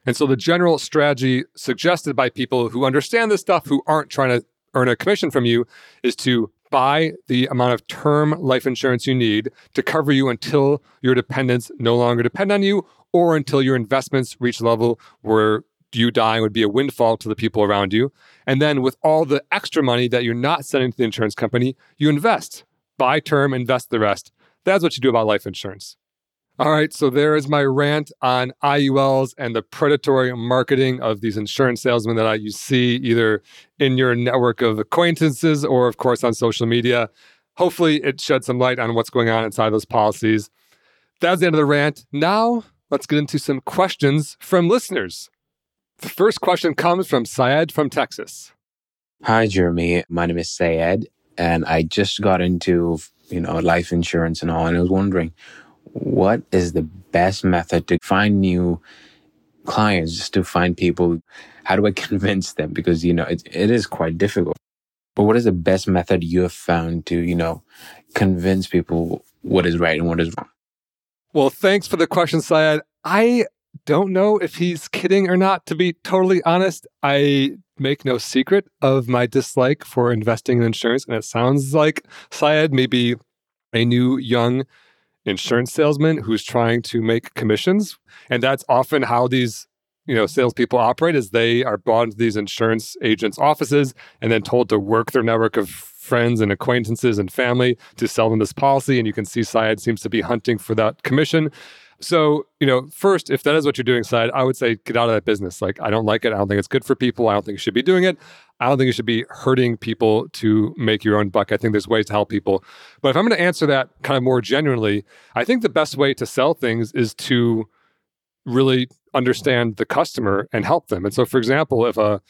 And 0.06 0.16
so 0.16 0.26
the 0.26 0.36
general 0.36 0.78
strategy 0.78 1.44
suggested 1.54 2.16
by 2.16 2.30
people 2.30 2.70
who 2.70 2.84
understand 2.84 3.30
this 3.30 3.40
stuff, 3.40 3.66
who 3.66 3.82
aren't 3.86 4.10
trying 4.10 4.30
to 4.30 4.46
earn 4.74 4.88
a 4.88 4.96
commission 4.96 5.30
from 5.30 5.44
you, 5.44 5.66
is 6.02 6.16
to 6.16 6.50
buy 6.70 7.12
the 7.26 7.46
amount 7.46 7.72
of 7.72 7.86
term 7.86 8.34
life 8.38 8.66
insurance 8.66 9.06
you 9.06 9.14
need 9.14 9.50
to 9.74 9.82
cover 9.82 10.12
you 10.12 10.28
until 10.28 10.82
your 11.00 11.14
dependents 11.14 11.70
no 11.78 11.96
longer 11.96 12.22
depend 12.22 12.52
on 12.52 12.62
you 12.62 12.86
or 13.12 13.36
until 13.36 13.62
your 13.62 13.76
investments 13.76 14.36
reach 14.40 14.60
a 14.60 14.64
level 14.64 15.00
where 15.22 15.64
you 15.94 16.10
dying 16.10 16.42
would 16.42 16.52
be 16.52 16.62
a 16.62 16.68
windfall 16.68 17.16
to 17.16 17.28
the 17.28 17.36
people 17.36 17.62
around 17.62 17.92
you. 17.92 18.12
And 18.46 18.60
then 18.60 18.82
with 18.82 18.96
all 19.02 19.24
the 19.24 19.42
extra 19.50 19.82
money 19.82 20.08
that 20.08 20.24
you're 20.24 20.34
not 20.34 20.64
sending 20.64 20.90
to 20.90 20.98
the 20.98 21.04
insurance 21.04 21.34
company, 21.34 21.76
you 21.96 22.08
invest. 22.08 22.64
Buy 22.98 23.20
term, 23.20 23.54
invest 23.54 23.90
the 23.90 23.98
rest. 23.98 24.32
That's 24.64 24.82
what 24.82 24.96
you 24.96 25.00
do 25.00 25.08
about 25.08 25.26
life 25.26 25.46
insurance. 25.46 25.96
All 26.60 26.72
right, 26.72 26.92
so 26.92 27.08
there 27.08 27.36
is 27.36 27.48
my 27.48 27.62
rant 27.62 28.10
on 28.20 28.52
IULs 28.64 29.32
and 29.38 29.54
the 29.54 29.62
predatory 29.62 30.36
marketing 30.36 31.00
of 31.00 31.20
these 31.20 31.36
insurance 31.36 31.82
salesmen 31.82 32.16
that 32.16 32.40
you 32.40 32.50
see 32.50 32.96
either 32.96 33.44
in 33.78 33.96
your 33.96 34.16
network 34.16 34.60
of 34.60 34.80
acquaintances 34.80 35.64
or, 35.64 35.86
of 35.86 35.98
course, 35.98 36.24
on 36.24 36.34
social 36.34 36.66
media. 36.66 37.10
Hopefully, 37.56 38.02
it 38.02 38.20
shed 38.20 38.44
some 38.44 38.58
light 38.58 38.80
on 38.80 38.94
what's 38.94 39.08
going 39.08 39.28
on 39.28 39.44
inside 39.44 39.70
those 39.70 39.84
policies. 39.84 40.50
That's 41.20 41.40
the 41.40 41.46
end 41.46 41.54
of 41.54 41.58
the 41.58 41.64
rant. 41.64 42.04
Now, 42.10 42.64
let's 42.90 43.06
get 43.06 43.18
into 43.18 43.38
some 43.38 43.60
questions 43.60 44.36
from 44.40 44.68
listeners. 44.68 45.30
The 45.98 46.08
first 46.08 46.40
question 46.40 46.74
comes 46.74 47.08
from 47.08 47.24
Syed 47.24 47.72
from 47.72 47.90
Texas. 47.90 48.52
Hi, 49.24 49.46
Jeremy. 49.46 50.04
My 50.08 50.26
name 50.26 50.38
is 50.38 50.50
Syed, 50.50 51.08
and 51.36 51.64
I 51.64 51.82
just 51.82 52.20
got 52.20 52.40
into 52.40 52.98
you 53.28 53.40
know 53.40 53.58
life 53.58 53.92
insurance 53.92 54.42
and 54.42 54.50
all, 54.50 54.66
and 54.66 54.76
I 54.76 54.80
was 54.80 54.90
wondering 54.90 55.32
what 55.92 56.42
is 56.52 56.72
the 56.72 56.82
best 56.82 57.44
method 57.44 57.88
to 57.88 57.98
find 58.02 58.40
new 58.40 58.80
clients, 59.64 60.16
just 60.16 60.34
to 60.34 60.44
find 60.44 60.76
people? 60.76 61.20
How 61.64 61.76
do 61.76 61.86
I 61.86 61.90
convince 62.08 62.52
them? 62.54 62.72
Because 62.72 63.04
you 63.04 63.12
know 63.12 63.24
it, 63.24 63.42
it 63.46 63.70
is 63.70 63.86
quite 63.86 64.18
difficult. 64.18 64.56
But 65.16 65.24
what 65.24 65.36
is 65.36 65.44
the 65.44 65.52
best 65.52 65.88
method 65.88 66.22
you 66.22 66.42
have 66.42 66.52
found 66.52 67.06
to 67.06 67.18
you 67.18 67.34
know 67.34 67.62
convince 68.14 68.68
people 68.68 69.24
what 69.42 69.66
is 69.66 69.78
right 69.78 69.98
and 69.98 70.08
what 70.08 70.20
is 70.20 70.32
wrong? 70.38 70.48
Well, 71.34 71.50
thanks 71.50 71.86
for 71.86 71.96
the 71.96 72.06
question, 72.06 72.40
Syed. 72.40 72.80
I 73.04 73.46
don't 73.84 74.12
know 74.12 74.38
if 74.38 74.56
he's 74.56 74.88
kidding 74.88 75.28
or 75.28 75.36
not, 75.36 75.66
to 75.66 75.74
be 75.74 75.92
totally 76.04 76.42
honest. 76.44 76.86
I 77.02 77.56
make 77.78 78.04
no 78.04 78.18
secret 78.18 78.66
of 78.82 79.08
my 79.08 79.26
dislike 79.26 79.84
for 79.84 80.12
investing 80.12 80.58
in 80.58 80.64
insurance. 80.64 81.04
And 81.06 81.14
it 81.14 81.24
sounds 81.24 81.74
like 81.74 82.06
Syed 82.30 82.72
may 82.72 82.86
be 82.86 83.14
a 83.72 83.84
new 83.84 84.16
young 84.16 84.64
insurance 85.24 85.72
salesman 85.72 86.18
who's 86.18 86.42
trying 86.42 86.82
to 86.82 87.02
make 87.02 87.34
commissions. 87.34 87.98
And 88.30 88.42
that's 88.42 88.64
often 88.68 89.02
how 89.02 89.28
these 89.28 89.66
you 90.06 90.14
know 90.14 90.26
salespeople 90.26 90.78
operate 90.78 91.14
is 91.14 91.30
they 91.30 91.62
are 91.62 91.76
brought 91.76 92.04
into 92.04 92.16
these 92.16 92.36
insurance 92.36 92.96
agents' 93.02 93.38
offices 93.38 93.94
and 94.22 94.32
then 94.32 94.42
told 94.42 94.70
to 94.70 94.78
work 94.78 95.12
their 95.12 95.22
network 95.22 95.56
of 95.58 95.68
friends 96.08 96.40
and 96.40 96.50
acquaintances 96.50 97.18
and 97.18 97.30
family 97.30 97.76
to 97.96 98.08
sell 98.08 98.30
them 98.30 98.38
this 98.38 98.52
policy. 98.52 98.98
And 98.98 99.06
you 99.06 99.12
can 99.12 99.24
see 99.24 99.42
Syed 99.42 99.80
seems 99.80 100.00
to 100.00 100.08
be 100.08 100.22
hunting 100.22 100.58
for 100.58 100.74
that 100.74 101.02
commission. 101.02 101.50
So, 102.00 102.46
you 102.60 102.66
know, 102.66 102.86
first, 102.92 103.28
if 103.28 103.42
that 103.42 103.56
is 103.56 103.66
what 103.66 103.76
you're 103.76 103.84
doing, 103.84 104.04
Syed, 104.04 104.30
I 104.30 104.44
would 104.44 104.56
say 104.56 104.76
get 104.84 104.96
out 104.96 105.08
of 105.08 105.14
that 105.14 105.24
business. 105.24 105.60
Like, 105.60 105.80
I 105.82 105.90
don't 105.90 106.04
like 106.04 106.24
it. 106.24 106.32
I 106.32 106.38
don't 106.38 106.46
think 106.46 106.60
it's 106.60 106.68
good 106.68 106.84
for 106.84 106.94
people. 106.94 107.28
I 107.28 107.34
don't 107.34 107.44
think 107.44 107.54
you 107.54 107.58
should 107.58 107.74
be 107.74 107.82
doing 107.82 108.04
it. 108.04 108.16
I 108.60 108.68
don't 108.68 108.78
think 108.78 108.86
you 108.86 108.92
should 108.92 109.04
be 109.04 109.24
hurting 109.30 109.76
people 109.76 110.28
to 110.34 110.74
make 110.78 111.04
your 111.04 111.18
own 111.18 111.28
buck. 111.28 111.50
I 111.50 111.56
think 111.56 111.72
there's 111.72 111.88
ways 111.88 112.06
to 112.06 112.12
help 112.12 112.28
people. 112.28 112.62
But 113.02 113.10
if 113.10 113.16
I'm 113.16 113.24
going 113.26 113.36
to 113.36 113.42
answer 113.42 113.66
that 113.66 113.90
kind 114.02 114.16
of 114.16 114.22
more 114.22 114.40
genuinely, 114.40 115.04
I 115.34 115.44
think 115.44 115.62
the 115.62 115.68
best 115.68 115.96
way 115.96 116.14
to 116.14 116.24
sell 116.24 116.54
things 116.54 116.92
is 116.92 117.14
to 117.14 117.68
really 118.46 118.88
understand 119.12 119.76
the 119.76 119.84
customer 119.84 120.48
and 120.52 120.64
help 120.64 120.88
them. 120.88 121.04
And 121.04 121.12
so, 121.12 121.24
for 121.24 121.38
example, 121.38 121.84
if 121.84 121.96
a 121.96 122.20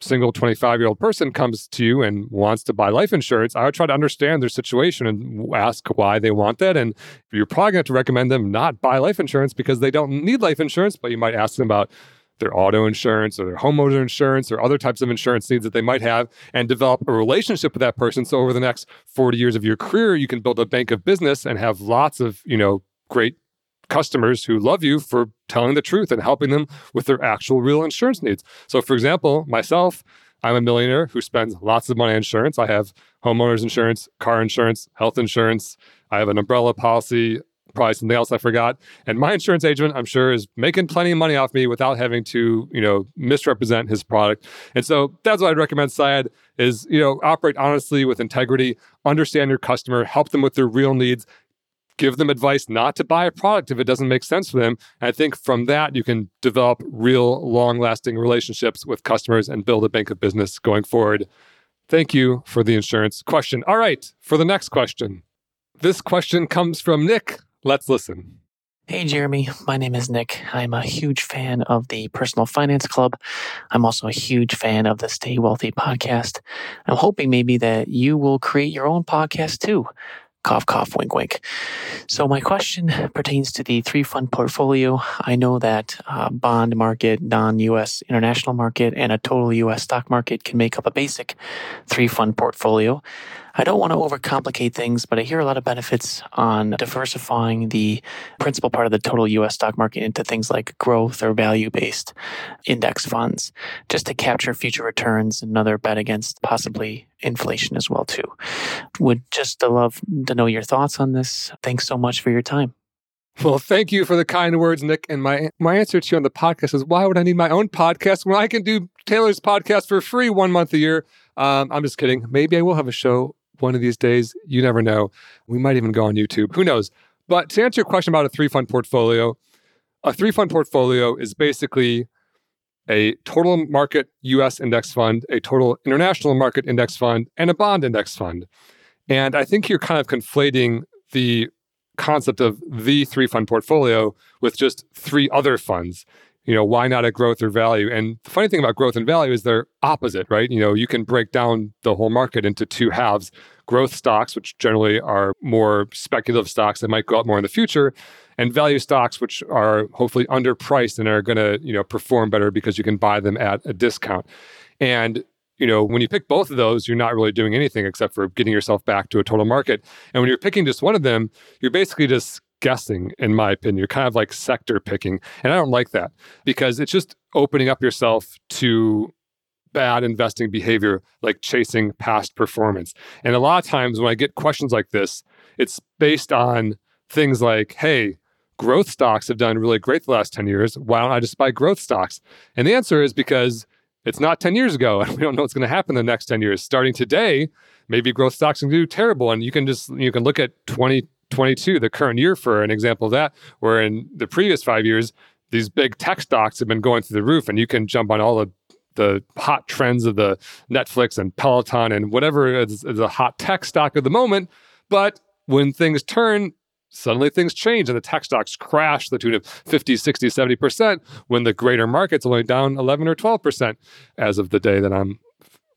single 0.00 0.32
25 0.32 0.80
year 0.80 0.88
old 0.88 0.98
person 0.98 1.32
comes 1.32 1.66
to 1.68 1.84
you 1.84 2.02
and 2.02 2.30
wants 2.30 2.62
to 2.64 2.72
buy 2.72 2.88
life 2.88 3.12
insurance, 3.12 3.56
I 3.56 3.64
would 3.64 3.74
try 3.74 3.86
to 3.86 3.92
understand 3.92 4.42
their 4.42 4.48
situation 4.48 5.06
and 5.06 5.54
ask 5.54 5.88
why 5.96 6.18
they 6.18 6.30
want 6.30 6.58
that. 6.58 6.76
And 6.76 6.94
you're 7.32 7.46
probably 7.46 7.72
going 7.72 7.84
to, 7.84 7.92
recommend 7.92 8.30
them 8.30 8.50
not 8.50 8.80
buy 8.80 8.98
life 8.98 9.18
insurance 9.18 9.52
because 9.52 9.80
they 9.80 9.90
don't 9.90 10.22
need 10.22 10.40
life 10.40 10.60
insurance, 10.60 10.96
but 10.96 11.10
you 11.10 11.18
might 11.18 11.34
ask 11.34 11.56
them 11.56 11.66
about 11.66 11.90
their 12.38 12.56
auto 12.56 12.86
insurance 12.86 13.40
or 13.40 13.46
their 13.46 13.56
homeowner 13.56 14.00
insurance 14.00 14.52
or 14.52 14.60
other 14.60 14.78
types 14.78 15.02
of 15.02 15.10
insurance 15.10 15.50
needs 15.50 15.64
that 15.64 15.72
they 15.72 15.80
might 15.80 16.02
have 16.02 16.28
and 16.54 16.68
develop 16.68 17.02
a 17.08 17.12
relationship 17.12 17.72
with 17.72 17.80
that 17.80 17.96
person. 17.96 18.24
So 18.24 18.38
over 18.38 18.52
the 18.52 18.60
next 18.60 18.88
40 19.06 19.36
years 19.36 19.56
of 19.56 19.64
your 19.64 19.76
career, 19.76 20.14
you 20.14 20.28
can 20.28 20.40
build 20.40 20.60
a 20.60 20.66
bank 20.66 20.90
of 20.90 21.04
business 21.04 21.44
and 21.44 21.58
have 21.58 21.80
lots 21.80 22.20
of, 22.20 22.40
you 22.44 22.56
know, 22.56 22.82
great 23.08 23.36
customers 23.88 24.44
who 24.44 24.58
love 24.58 24.84
you 24.84 25.00
for 25.00 25.30
telling 25.48 25.74
the 25.74 25.82
truth 25.82 26.12
and 26.12 26.22
helping 26.22 26.50
them 26.50 26.66
with 26.92 27.06
their 27.06 27.22
actual 27.22 27.62
real 27.62 27.82
insurance 27.82 28.22
needs. 28.22 28.44
So, 28.66 28.82
for 28.82 28.94
example, 28.94 29.44
myself, 29.48 30.04
I'm 30.42 30.54
a 30.54 30.60
millionaire 30.60 31.06
who 31.06 31.20
spends 31.20 31.56
lots 31.60 31.90
of 31.90 31.96
money 31.96 32.12
on 32.12 32.18
insurance. 32.18 32.58
I 32.58 32.66
have 32.66 32.92
homeowners 33.24 33.62
insurance, 33.62 34.08
car 34.20 34.40
insurance, 34.40 34.88
health 34.94 35.18
insurance. 35.18 35.76
I 36.10 36.18
have 36.18 36.28
an 36.28 36.38
umbrella 36.38 36.74
policy, 36.74 37.40
probably 37.74 37.94
something 37.94 38.16
else 38.16 38.32
I 38.32 38.38
forgot. 38.38 38.78
And 39.06 39.18
my 39.18 39.32
insurance 39.32 39.64
agent, 39.64 39.94
I'm 39.96 40.04
sure, 40.04 40.32
is 40.32 40.46
making 40.56 40.86
plenty 40.86 41.10
of 41.10 41.18
money 41.18 41.36
off 41.36 41.52
me 41.54 41.66
without 41.66 41.98
having 41.98 42.24
to, 42.24 42.68
you 42.72 42.80
know, 42.80 43.06
misrepresent 43.16 43.88
his 43.88 44.02
product. 44.02 44.46
And 44.74 44.84
so 44.84 45.18
that's 45.22 45.42
what 45.42 45.50
I'd 45.50 45.58
recommend, 45.58 45.92
Syed, 45.92 46.28
is, 46.56 46.86
you 46.90 47.00
know, 47.00 47.20
operate 47.22 47.56
honestly 47.56 48.04
with 48.04 48.20
integrity, 48.20 48.76
understand 49.04 49.48
your 49.48 49.58
customer, 49.58 50.04
help 50.04 50.30
them 50.30 50.42
with 50.42 50.54
their 50.54 50.68
real 50.68 50.94
needs, 50.94 51.26
give 51.98 52.16
them 52.16 52.30
advice 52.30 52.68
not 52.68 52.96
to 52.96 53.04
buy 53.04 53.26
a 53.26 53.30
product 53.30 53.70
if 53.70 53.78
it 53.78 53.84
doesn't 53.84 54.08
make 54.08 54.24
sense 54.24 54.50
for 54.50 54.60
them. 54.60 54.78
And 55.00 55.08
I 55.08 55.12
think 55.12 55.36
from 55.36 55.66
that, 55.66 55.94
you 55.94 56.02
can 56.02 56.30
develop 56.40 56.82
real 56.90 57.46
long 57.46 57.78
lasting 57.78 58.16
relationships 58.16 58.86
with 58.86 59.02
customers 59.02 59.48
and 59.48 59.64
build 59.64 59.84
a 59.84 59.88
bank 59.88 60.10
of 60.10 60.18
business 60.18 60.58
going 60.58 60.84
forward. 60.84 61.28
Thank 61.88 62.14
you 62.14 62.42
for 62.46 62.64
the 62.64 62.74
insurance 62.74 63.22
question. 63.22 63.62
All 63.66 63.76
right, 63.78 64.10
for 64.20 64.36
the 64.36 64.44
next 64.44 64.70
question. 64.70 65.22
This 65.80 66.00
question 66.00 66.46
comes 66.46 66.80
from 66.80 67.06
Nick. 67.06 67.38
Let's 67.64 67.88
listen. 67.88 68.38
Hey, 68.86 69.04
Jeremy. 69.04 69.48
My 69.66 69.76
name 69.76 69.94
is 69.94 70.08
Nick. 70.08 70.40
I'm 70.54 70.72
a 70.72 70.80
huge 70.80 71.20
fan 71.20 71.60
of 71.62 71.88
the 71.88 72.08
Personal 72.08 72.46
Finance 72.46 72.86
Club. 72.86 73.18
I'm 73.70 73.84
also 73.84 74.08
a 74.08 74.12
huge 74.12 74.54
fan 74.54 74.86
of 74.86 74.98
the 74.98 75.10
Stay 75.10 75.38
Wealthy 75.38 75.72
podcast. 75.72 76.40
I'm 76.86 76.96
hoping 76.96 77.28
maybe 77.28 77.58
that 77.58 77.88
you 77.88 78.16
will 78.16 78.38
create 78.38 78.72
your 78.72 78.86
own 78.86 79.04
podcast 79.04 79.58
too 79.58 79.86
cough, 80.48 80.64
cough, 80.64 80.96
wink, 80.96 81.14
wink. 81.14 81.40
So 82.06 82.26
my 82.26 82.40
question 82.40 82.88
pertains 83.12 83.52
to 83.52 83.62
the 83.62 83.82
three 83.82 84.02
fund 84.02 84.32
portfolio. 84.32 84.98
I 85.20 85.36
know 85.36 85.58
that 85.58 86.00
uh, 86.06 86.30
bond 86.30 86.74
market, 86.74 87.20
non-U.S. 87.20 88.02
international 88.08 88.54
market, 88.54 88.94
and 88.96 89.12
a 89.12 89.18
total 89.18 89.52
U.S. 89.52 89.82
stock 89.82 90.08
market 90.08 90.44
can 90.44 90.56
make 90.56 90.78
up 90.78 90.86
a 90.86 90.90
basic 90.90 91.36
three 91.86 92.08
fund 92.08 92.38
portfolio. 92.38 93.02
I 93.58 93.64
don't 93.64 93.80
want 93.80 93.90
to 93.92 93.96
overcomplicate 93.96 94.72
things, 94.72 95.04
but 95.04 95.18
I 95.18 95.22
hear 95.22 95.40
a 95.40 95.44
lot 95.44 95.56
of 95.56 95.64
benefits 95.64 96.22
on 96.34 96.70
diversifying 96.70 97.70
the 97.70 98.00
principal 98.38 98.70
part 98.70 98.86
of 98.86 98.92
the 98.92 99.00
total 99.00 99.26
US 99.26 99.56
stock 99.56 99.76
market 99.76 100.04
into 100.04 100.22
things 100.22 100.48
like 100.48 100.78
growth 100.78 101.24
or 101.24 101.32
value 101.32 101.68
based 101.68 102.14
index 102.66 103.04
funds, 103.04 103.52
just 103.88 104.06
to 104.06 104.14
capture 104.14 104.54
future 104.54 104.84
returns, 104.84 105.42
and 105.42 105.50
another 105.50 105.76
bet 105.76 105.98
against 105.98 106.40
possibly 106.40 107.08
inflation 107.20 107.76
as 107.76 107.90
well 107.90 108.04
too. 108.04 108.22
Would 109.00 109.22
just 109.32 109.60
love 109.64 110.00
to 110.28 110.36
know 110.36 110.46
your 110.46 110.62
thoughts 110.62 111.00
on 111.00 111.12
this. 111.12 111.50
Thanks 111.60 111.84
so 111.84 111.98
much 111.98 112.20
for 112.20 112.30
your 112.30 112.42
time. 112.42 112.74
Well, 113.42 113.58
thank 113.58 113.92
you 113.92 114.04
for 114.04 114.16
the 114.16 114.24
kind 114.24 114.58
words, 114.58 114.82
Nick. 114.84 115.06
And 115.08 115.22
my 115.22 115.50
my 115.58 115.78
answer 115.78 116.00
to 116.00 116.10
you 116.12 116.16
on 116.16 116.22
the 116.22 116.30
podcast 116.30 116.74
is 116.74 116.84
why 116.84 117.06
would 117.06 117.18
I 117.18 117.24
need 117.24 117.36
my 117.36 117.48
own 117.48 117.68
podcast 117.68 118.24
when 118.24 118.36
I 118.36 118.46
can 118.46 118.62
do 118.62 118.88
Taylor's 119.04 119.40
podcast 119.40 119.88
for 119.88 120.00
free 120.00 120.30
one 120.30 120.52
month 120.52 120.72
a 120.72 120.78
year? 120.78 121.06
Um, 121.36 121.70
I'm 121.72 121.82
just 121.82 121.98
kidding. 121.98 122.24
Maybe 122.30 122.56
I 122.56 122.62
will 122.62 122.74
have 122.74 122.88
a 122.88 122.92
show 122.92 123.36
one 123.60 123.74
of 123.74 123.80
these 123.80 123.96
days. 123.96 124.34
You 124.46 124.62
never 124.62 124.82
know. 124.82 125.10
We 125.46 125.58
might 125.58 125.76
even 125.76 125.92
go 125.92 126.06
on 126.06 126.14
YouTube. 126.14 126.54
Who 126.54 126.64
knows? 126.64 126.90
But 127.28 127.50
to 127.50 127.62
answer 127.62 127.80
your 127.80 127.84
question 127.84 128.12
about 128.12 128.26
a 128.26 128.30
three 128.30 128.48
fund 128.48 128.68
portfolio, 128.68 129.36
a 130.04 130.12
three 130.12 130.30
fund 130.30 130.50
portfolio 130.50 131.14
is 131.16 131.34
basically 131.34 132.08
a 132.88 133.14
total 133.24 133.66
market 133.66 134.08
US 134.22 134.60
index 134.60 134.92
fund, 134.92 135.26
a 135.28 135.40
total 135.40 135.78
international 135.84 136.34
market 136.34 136.66
index 136.66 136.96
fund, 136.96 137.28
and 137.36 137.50
a 137.50 137.54
bond 137.54 137.84
index 137.84 138.16
fund. 138.16 138.46
And 139.08 139.34
I 139.34 139.44
think 139.44 139.68
you're 139.68 139.78
kind 139.78 140.00
of 140.00 140.06
conflating 140.06 140.82
the 141.12 141.48
concept 141.96 142.40
of 142.40 142.62
the 142.70 143.04
three 143.04 143.26
fund 143.26 143.48
portfolio 143.48 144.14
with 144.40 144.56
just 144.56 144.84
three 144.94 145.28
other 145.30 145.58
funds 145.58 146.06
you 146.48 146.54
know, 146.54 146.64
why 146.64 146.88
not 146.88 147.04
a 147.04 147.12
growth 147.12 147.42
or 147.42 147.50
value? 147.50 147.92
And 147.92 148.16
the 148.24 148.30
funny 148.30 148.48
thing 148.48 148.58
about 148.58 148.74
growth 148.74 148.96
and 148.96 149.06
value 149.06 149.34
is 149.34 149.42
they're 149.42 149.66
opposite, 149.82 150.26
right? 150.30 150.50
You 150.50 150.58
know, 150.58 150.72
you 150.72 150.86
can 150.86 151.04
break 151.04 151.30
down 151.30 151.74
the 151.82 151.94
whole 151.94 152.08
market 152.08 152.46
into 152.46 152.64
two 152.64 152.88
halves 152.88 153.30
growth 153.66 153.94
stocks, 153.94 154.34
which 154.34 154.56
generally 154.56 154.98
are 154.98 155.34
more 155.42 155.88
speculative 155.92 156.48
stocks 156.48 156.80
that 156.80 156.88
might 156.88 157.04
go 157.04 157.20
up 157.20 157.26
more 157.26 157.36
in 157.36 157.42
the 157.42 157.50
future, 157.50 157.92
and 158.38 158.50
value 158.50 158.78
stocks, 158.78 159.20
which 159.20 159.42
are 159.50 159.88
hopefully 159.92 160.24
underpriced 160.28 160.98
and 160.98 161.06
are 161.06 161.20
going 161.20 161.36
to, 161.36 161.58
you 161.60 161.74
know, 161.74 161.84
perform 161.84 162.30
better 162.30 162.50
because 162.50 162.78
you 162.78 162.84
can 162.84 162.96
buy 162.96 163.20
them 163.20 163.36
at 163.36 163.60
a 163.66 163.74
discount. 163.74 164.24
And 164.80 165.24
you 165.58 165.66
know, 165.66 165.84
when 165.84 166.00
you 166.00 166.08
pick 166.08 166.28
both 166.28 166.50
of 166.50 166.56
those, 166.56 166.88
you're 166.88 166.96
not 166.96 167.14
really 167.14 167.32
doing 167.32 167.54
anything 167.54 167.84
except 167.84 168.14
for 168.14 168.28
getting 168.28 168.52
yourself 168.52 168.82
back 168.84 169.10
to 169.10 169.18
a 169.18 169.24
total 169.24 169.44
market. 169.44 169.84
And 170.14 170.22
when 170.22 170.28
you're 170.28 170.38
picking 170.38 170.64
just 170.64 170.82
one 170.82 170.94
of 170.94 171.02
them, 171.02 171.30
you're 171.60 171.72
basically 171.72 172.06
just 172.06 172.40
guessing, 172.60 173.12
in 173.18 173.34
my 173.34 173.52
opinion. 173.52 173.78
You're 173.78 173.86
kind 173.86 174.08
of 174.08 174.14
like 174.14 174.32
sector 174.32 174.80
picking. 174.80 175.20
And 175.42 175.52
I 175.52 175.56
don't 175.56 175.70
like 175.70 175.90
that 175.90 176.12
because 176.44 176.80
it's 176.80 176.92
just 176.92 177.16
opening 177.34 177.68
up 177.68 177.82
yourself 177.82 178.38
to 178.50 179.12
bad 179.72 180.02
investing 180.02 180.50
behavior, 180.50 181.02
like 181.22 181.40
chasing 181.40 181.92
past 181.92 182.34
performance. 182.34 182.94
And 183.24 183.34
a 183.34 183.38
lot 183.38 183.64
of 183.64 183.70
times 183.70 184.00
when 184.00 184.10
I 184.10 184.14
get 184.14 184.34
questions 184.34 184.72
like 184.72 184.90
this, 184.90 185.22
it's 185.56 185.80
based 185.98 186.32
on 186.32 186.76
things 187.08 187.42
like, 187.42 187.74
hey, 187.74 188.18
growth 188.58 188.90
stocks 188.90 189.28
have 189.28 189.36
done 189.36 189.58
really 189.58 189.78
great 189.78 190.04
the 190.04 190.12
last 190.12 190.32
10 190.32 190.46
years. 190.46 190.76
Why 190.76 191.00
don't 191.00 191.12
I 191.12 191.20
just 191.20 191.38
buy 191.38 191.50
growth 191.50 191.78
stocks? 191.78 192.20
And 192.56 192.66
the 192.66 192.74
answer 192.74 193.02
is 193.02 193.12
because 193.12 193.66
it's 194.04 194.20
not 194.20 194.40
10 194.40 194.54
years 194.54 194.74
ago 194.74 195.00
and 195.02 195.10
we 195.10 195.18
don't 195.18 195.34
know 195.34 195.42
what's 195.42 195.54
going 195.54 195.62
to 195.62 195.68
happen 195.68 195.96
in 195.96 196.04
the 196.06 196.10
next 196.10 196.26
10 196.26 196.42
years. 196.42 196.62
Starting 196.62 196.92
today, 196.92 197.48
maybe 197.88 198.12
growth 198.12 198.34
stocks 198.34 198.60
can 198.60 198.68
do 198.68 198.86
terrible. 198.86 199.30
And 199.30 199.42
you 199.42 199.50
can 199.50 199.66
just, 199.66 199.90
you 199.90 200.12
can 200.12 200.24
look 200.24 200.38
at 200.38 200.52
20, 200.66 201.06
22, 201.30 201.80
the 201.80 201.90
current 201.90 202.18
year, 202.18 202.36
for 202.36 202.62
an 202.62 202.70
example 202.70 203.06
of 203.06 203.12
that, 203.12 203.34
where 203.60 203.80
in 203.80 204.08
the 204.14 204.26
previous 204.26 204.62
five 204.62 204.84
years, 204.84 205.12
these 205.50 205.68
big 205.68 205.96
tech 205.98 206.20
stocks 206.20 206.58
have 206.58 206.68
been 206.68 206.80
going 206.80 207.02
through 207.02 207.14
the 207.14 207.22
roof, 207.22 207.48
and 207.48 207.58
you 207.58 207.66
can 207.66 207.86
jump 207.86 208.10
on 208.10 208.20
all 208.20 208.36
the 208.38 208.50
the 208.98 209.22
hot 209.36 209.68
trends 209.68 210.04
of 210.04 210.16
the 210.16 210.36
Netflix 210.68 211.18
and 211.18 211.34
Peloton 211.36 211.92
and 211.92 212.12
whatever 212.12 212.52
is, 212.58 212.82
is 212.82 212.98
a 212.98 213.06
hot 213.06 213.38
tech 213.38 213.64
stock 213.64 213.96
of 213.96 214.02
the 214.02 214.10
moment. 214.10 214.50
But 214.90 215.20
when 215.46 215.72
things 215.72 216.02
turn, 216.02 216.52
suddenly 216.90 217.30
things 217.30 217.54
change 217.54 217.88
and 217.88 217.96
the 217.96 218.02
tech 218.02 218.24
stocks 218.24 218.56
crash 218.56 219.04
to 219.04 219.14
the 219.14 219.18
tune 219.18 219.34
of 219.34 219.46
50, 219.46 219.96
60, 219.96 220.26
70% 220.26 221.00
when 221.28 221.44
the 221.44 221.52
greater 221.52 221.86
market's 221.86 222.26
only 222.26 222.42
down 222.42 222.76
11 222.76 223.06
or 223.06 223.14
12% 223.14 223.76
as 224.16 224.36
of 224.36 224.50
the 224.50 224.60
day 224.60 224.80
that 224.80 224.92
I'm 224.92 225.20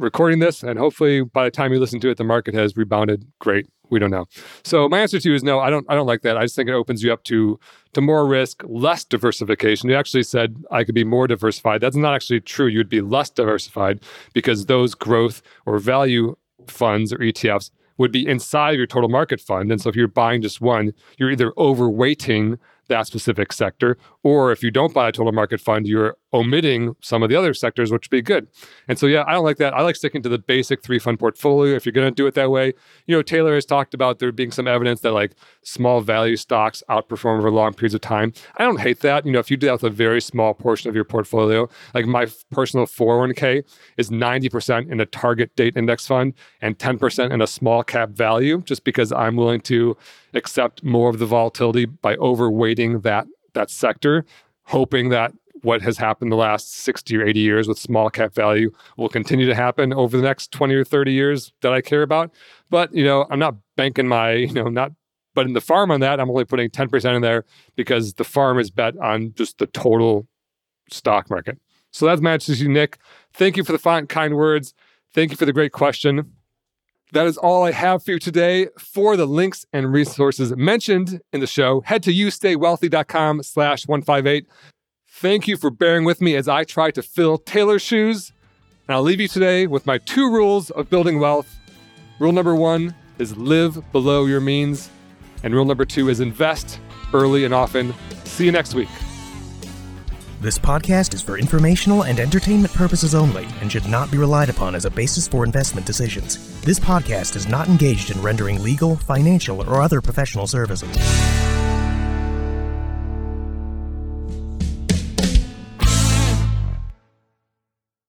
recording 0.02 0.40
this. 0.40 0.64
And 0.64 0.78
hopefully 0.78 1.22
by 1.22 1.46
the 1.46 1.52
time 1.52 1.72
you 1.72 1.80
listen 1.80 2.00
to 2.02 2.10
it, 2.10 2.18
the 2.18 2.24
market 2.24 2.54
has 2.54 2.76
rebounded 2.76 3.26
great 3.40 3.68
we 3.92 4.00
don't 4.00 4.10
know. 4.10 4.26
So 4.64 4.90
my 4.90 5.00
answer 5.00 5.20
to 5.20 5.30
you 5.30 5.36
is 5.36 5.44
no. 5.44 5.60
I 5.60 5.70
don't. 5.70 5.86
I 5.88 5.94
don't 5.94 6.08
like 6.08 6.22
that. 6.22 6.38
I 6.38 6.44
just 6.44 6.56
think 6.56 6.70
it 6.70 6.74
opens 6.74 7.04
you 7.04 7.14
up 7.14 7.24
to 7.26 7.60
to 7.94 8.02
more 8.02 8.26
risk, 8.26 8.64
less 8.66 9.04
diversification. 9.04 9.90
You 9.90 9.96
actually 9.96 10.24
said 10.24 10.64
I 10.72 10.84
could 10.84 10.96
be 10.96 11.04
more 11.04 11.28
diversified. 11.28 11.82
That's 11.82 11.98
not 11.98 12.16
actually 12.16 12.40
true. 12.40 12.68
You'd 12.68 12.90
be 12.90 13.02
less 13.02 13.30
diversified 13.30 14.02
because 14.34 14.66
those 14.66 14.96
growth 14.96 15.42
or 15.66 15.78
value 15.78 16.36
funds 16.68 17.12
or 17.12 17.18
ETFs 17.18 17.70
would 17.98 18.12
be 18.12 18.26
inside 18.26 18.78
your 18.78 18.88
total 18.88 19.10
market 19.10 19.42
fund. 19.42 19.72
And 19.72 19.82
so 19.82 19.90
if 19.90 19.96
you're 19.96 20.08
buying 20.08 20.42
just 20.42 20.62
one, 20.62 20.94
you're 21.18 21.30
either 21.30 21.52
overweighting 21.52 22.58
that 22.88 23.06
specific 23.06 23.52
sector. 23.52 23.98
Or 24.24 24.52
if 24.52 24.64
you 24.64 24.72
don't 24.72 24.94
buy 24.94 25.10
a 25.10 25.12
total 25.12 25.34
market 25.34 25.60
fund, 25.60 25.86
you're 25.86 26.16
omitting 26.34 26.96
some 27.02 27.24
of 27.24 27.30
the 27.30 27.36
other 27.36 27.54
sectors, 27.54 27.92
which 27.92 28.08
would 28.08 28.16
be 28.16 28.22
good. 28.22 28.48
And 28.88 28.98
so, 28.98 29.08
yeah, 29.08 29.24
I 29.28 29.34
don't 29.34 29.44
like 29.44 29.58
that. 29.58 29.74
I 29.74 29.82
like 29.82 29.96
sticking 29.96 30.22
to 30.24 30.30
the 30.30 30.38
basic 30.38 30.82
three 30.82 31.00
fund 31.00 31.20
portfolio 31.20 31.76
if 31.76 31.86
you're 31.86 31.94
going 31.94 32.08
to 32.08 32.16
do 32.16 32.28
it 32.28 32.36
that 32.36 32.50
way. 32.50 32.74
You 33.06 33.16
know, 33.16 33.22
Taylor 33.22 33.56
has 33.56 33.66
talked 33.66 33.94
about 33.94 34.20
there 34.20 34.32
being 34.32 34.52
some 34.52 34.68
evidence 34.68 35.02
that 35.02 35.12
like 35.12 35.34
small 35.64 36.02
value 36.02 36.38
stocks 36.38 36.84
outperform 36.90 37.40
over 37.40 37.52
long 37.52 37.74
periods 37.74 37.94
of 37.94 38.02
time. 38.02 38.34
I 38.58 38.64
don't 38.64 38.80
hate 38.80 39.02
that. 39.02 39.26
You 39.26 39.32
know, 39.32 39.40
if 39.40 39.52
you 39.52 39.58
do 39.58 39.68
that 39.68 39.74
with 39.74 39.84
a 39.84 39.90
very 39.90 40.22
small 40.22 40.54
portion 40.54 40.90
of 40.90 40.96
your 40.96 41.04
portfolio, 41.04 41.70
like 41.94 42.06
my 42.06 42.28
personal 42.52 42.86
401k 42.86 43.64
is 43.98 44.10
90% 44.10 44.90
in 44.90 45.00
a 45.00 45.06
target 45.06 45.56
date 45.56 45.76
index 45.76 46.08
fund 46.08 46.34
and 46.62 46.78
10% 46.78 47.32
in 47.32 47.42
a 47.42 47.48
small 47.48 47.84
cap 47.84 48.10
value, 48.10 48.62
just 48.62 48.84
because 48.84 49.12
I'm 49.12 49.36
willing 49.36 49.62
to 49.62 49.98
accept 50.34 50.84
more 50.84 51.10
of 51.10 51.20
the 51.20 51.26
volatility 51.26 51.86
by 51.86 52.16
overweighting 52.16 53.04
that 53.04 53.28
that 53.54 53.70
sector, 53.70 54.26
hoping 54.64 55.10
that 55.10 55.34
what 55.64 55.82
has 55.82 55.98
happened 55.98 56.32
the 56.32 56.38
last 56.38 56.74
60 56.74 57.18
or 57.18 57.26
80 57.26 57.40
years 57.40 57.68
with 57.68 57.78
small 57.78 58.10
cap 58.10 58.34
value 58.34 58.72
will 58.98 59.10
continue 59.10 59.46
to 59.46 59.56
happen 59.56 59.94
over 59.94 60.18
the 60.18 60.24
next 60.24 60.52
20 60.52 60.74
or 60.76 60.84
30 60.84 61.12
years 61.12 61.54
that 61.62 61.74
I 61.74 61.82
care 61.82 62.02
about. 62.02 62.34
But, 62.70 62.94
you 62.94 63.04
know, 63.04 63.26
I'm 63.30 63.40
not 63.40 63.56
banking 63.76 64.08
my, 64.08 64.32
you 64.34 64.54
know, 64.54 64.70
not 64.70 64.92
but 65.34 65.46
in 65.46 65.54
the 65.54 65.62
farm 65.62 65.92
on 65.92 66.02
that, 66.02 66.20
I'm 66.20 66.30
only 66.30 66.46
putting 66.46 66.70
10% 66.70 67.16
in 67.16 67.22
there 67.22 67.46
because 67.76 68.16
the 68.16 68.24
farm 68.24 68.60
is 68.60 68.70
bet 68.70 68.98
on 68.98 69.34
just 69.34 69.60
the 69.60 69.68
total 69.68 70.28
stock 70.90 71.30
market. 71.30 71.58
So 71.92 72.06
that 72.06 72.20
matches 72.20 72.62
you, 72.62 72.70
Nick. 72.70 72.98
Thank 73.34 73.58
you 73.58 73.64
for 73.64 73.72
the 73.72 74.06
kind 74.08 74.36
words. 74.36 74.74
Thank 75.14 75.32
you 75.32 75.38
for 75.38 75.46
the 75.46 75.54
great 75.54 75.72
question. 75.72 76.34
That 77.14 77.28
is 77.28 77.38
all 77.38 77.66
I 77.66 77.72
have 77.72 78.04
for 78.04 78.12
you 78.12 78.20
today. 78.20 78.68
For 78.80 79.18
the 79.18 79.26
links 79.26 79.66
and 79.74 79.92
resources 79.92 80.56
mentioned 80.56 81.22
in 81.34 81.42
the 81.42 81.48
show, 81.48 81.82
head 81.82 82.04
to 82.04 82.14
youstaywealthy.com 82.14 83.44
slash 83.44 83.88
158. 83.88 84.48
Thank 85.22 85.48
you 85.48 85.56
for 85.56 85.70
bearing 85.70 86.04
with 86.04 86.20
me 86.20 86.36
as 86.36 86.48
I 86.48 86.64
try 86.64 86.90
to 86.90 87.04
fill 87.04 87.38
Taylor's 87.38 87.84
shoes. 87.84 88.34
And 88.88 88.96
I'll 88.96 89.04
leave 89.04 89.22
you 89.22 89.28
today 89.28 89.68
with 89.68 89.86
my 89.86 90.00
two 90.00 90.32
rules 90.32 90.72
of 90.72 90.90
building 90.90 91.20
wealth. 91.20 91.60
Rule 92.18 92.32
number 92.32 92.56
one 92.56 92.96
is 93.20 93.38
live 93.38 93.92
below 93.92 94.26
your 94.26 94.42
means. 94.42 94.90
And 95.44 95.54
rule 95.54 95.66
number 95.66 95.86
two 95.86 96.10
is 96.10 96.22
invest 96.22 96.80
early 97.14 97.46
and 97.46 97.54
often. 97.54 97.94
See 98.24 98.46
you 98.46 98.52
next 98.52 98.74
week. 98.74 98.90
This 100.40 100.58
podcast 100.58 101.14
is 101.14 101.22
for 101.22 101.38
informational 101.38 102.02
and 102.06 102.20
entertainment 102.20 102.74
purposes 102.74 103.14
only 103.14 103.46
and 103.62 103.72
should 103.72 103.88
not 103.88 104.10
be 104.10 104.18
relied 104.18 104.50
upon 104.50 104.74
as 104.74 104.86
a 104.86 104.90
basis 104.90 105.28
for 105.28 105.46
investment 105.46 105.86
decisions. 105.86 106.60
This 106.62 106.80
podcast 106.80 107.36
is 107.36 107.48
not 107.48 107.68
engaged 107.68 108.10
in 108.10 108.20
rendering 108.24 108.64
legal, 108.64 108.96
financial, 108.96 109.62
or 109.70 109.84
other 109.84 110.02
professional 110.02 110.48
services. 110.48 110.98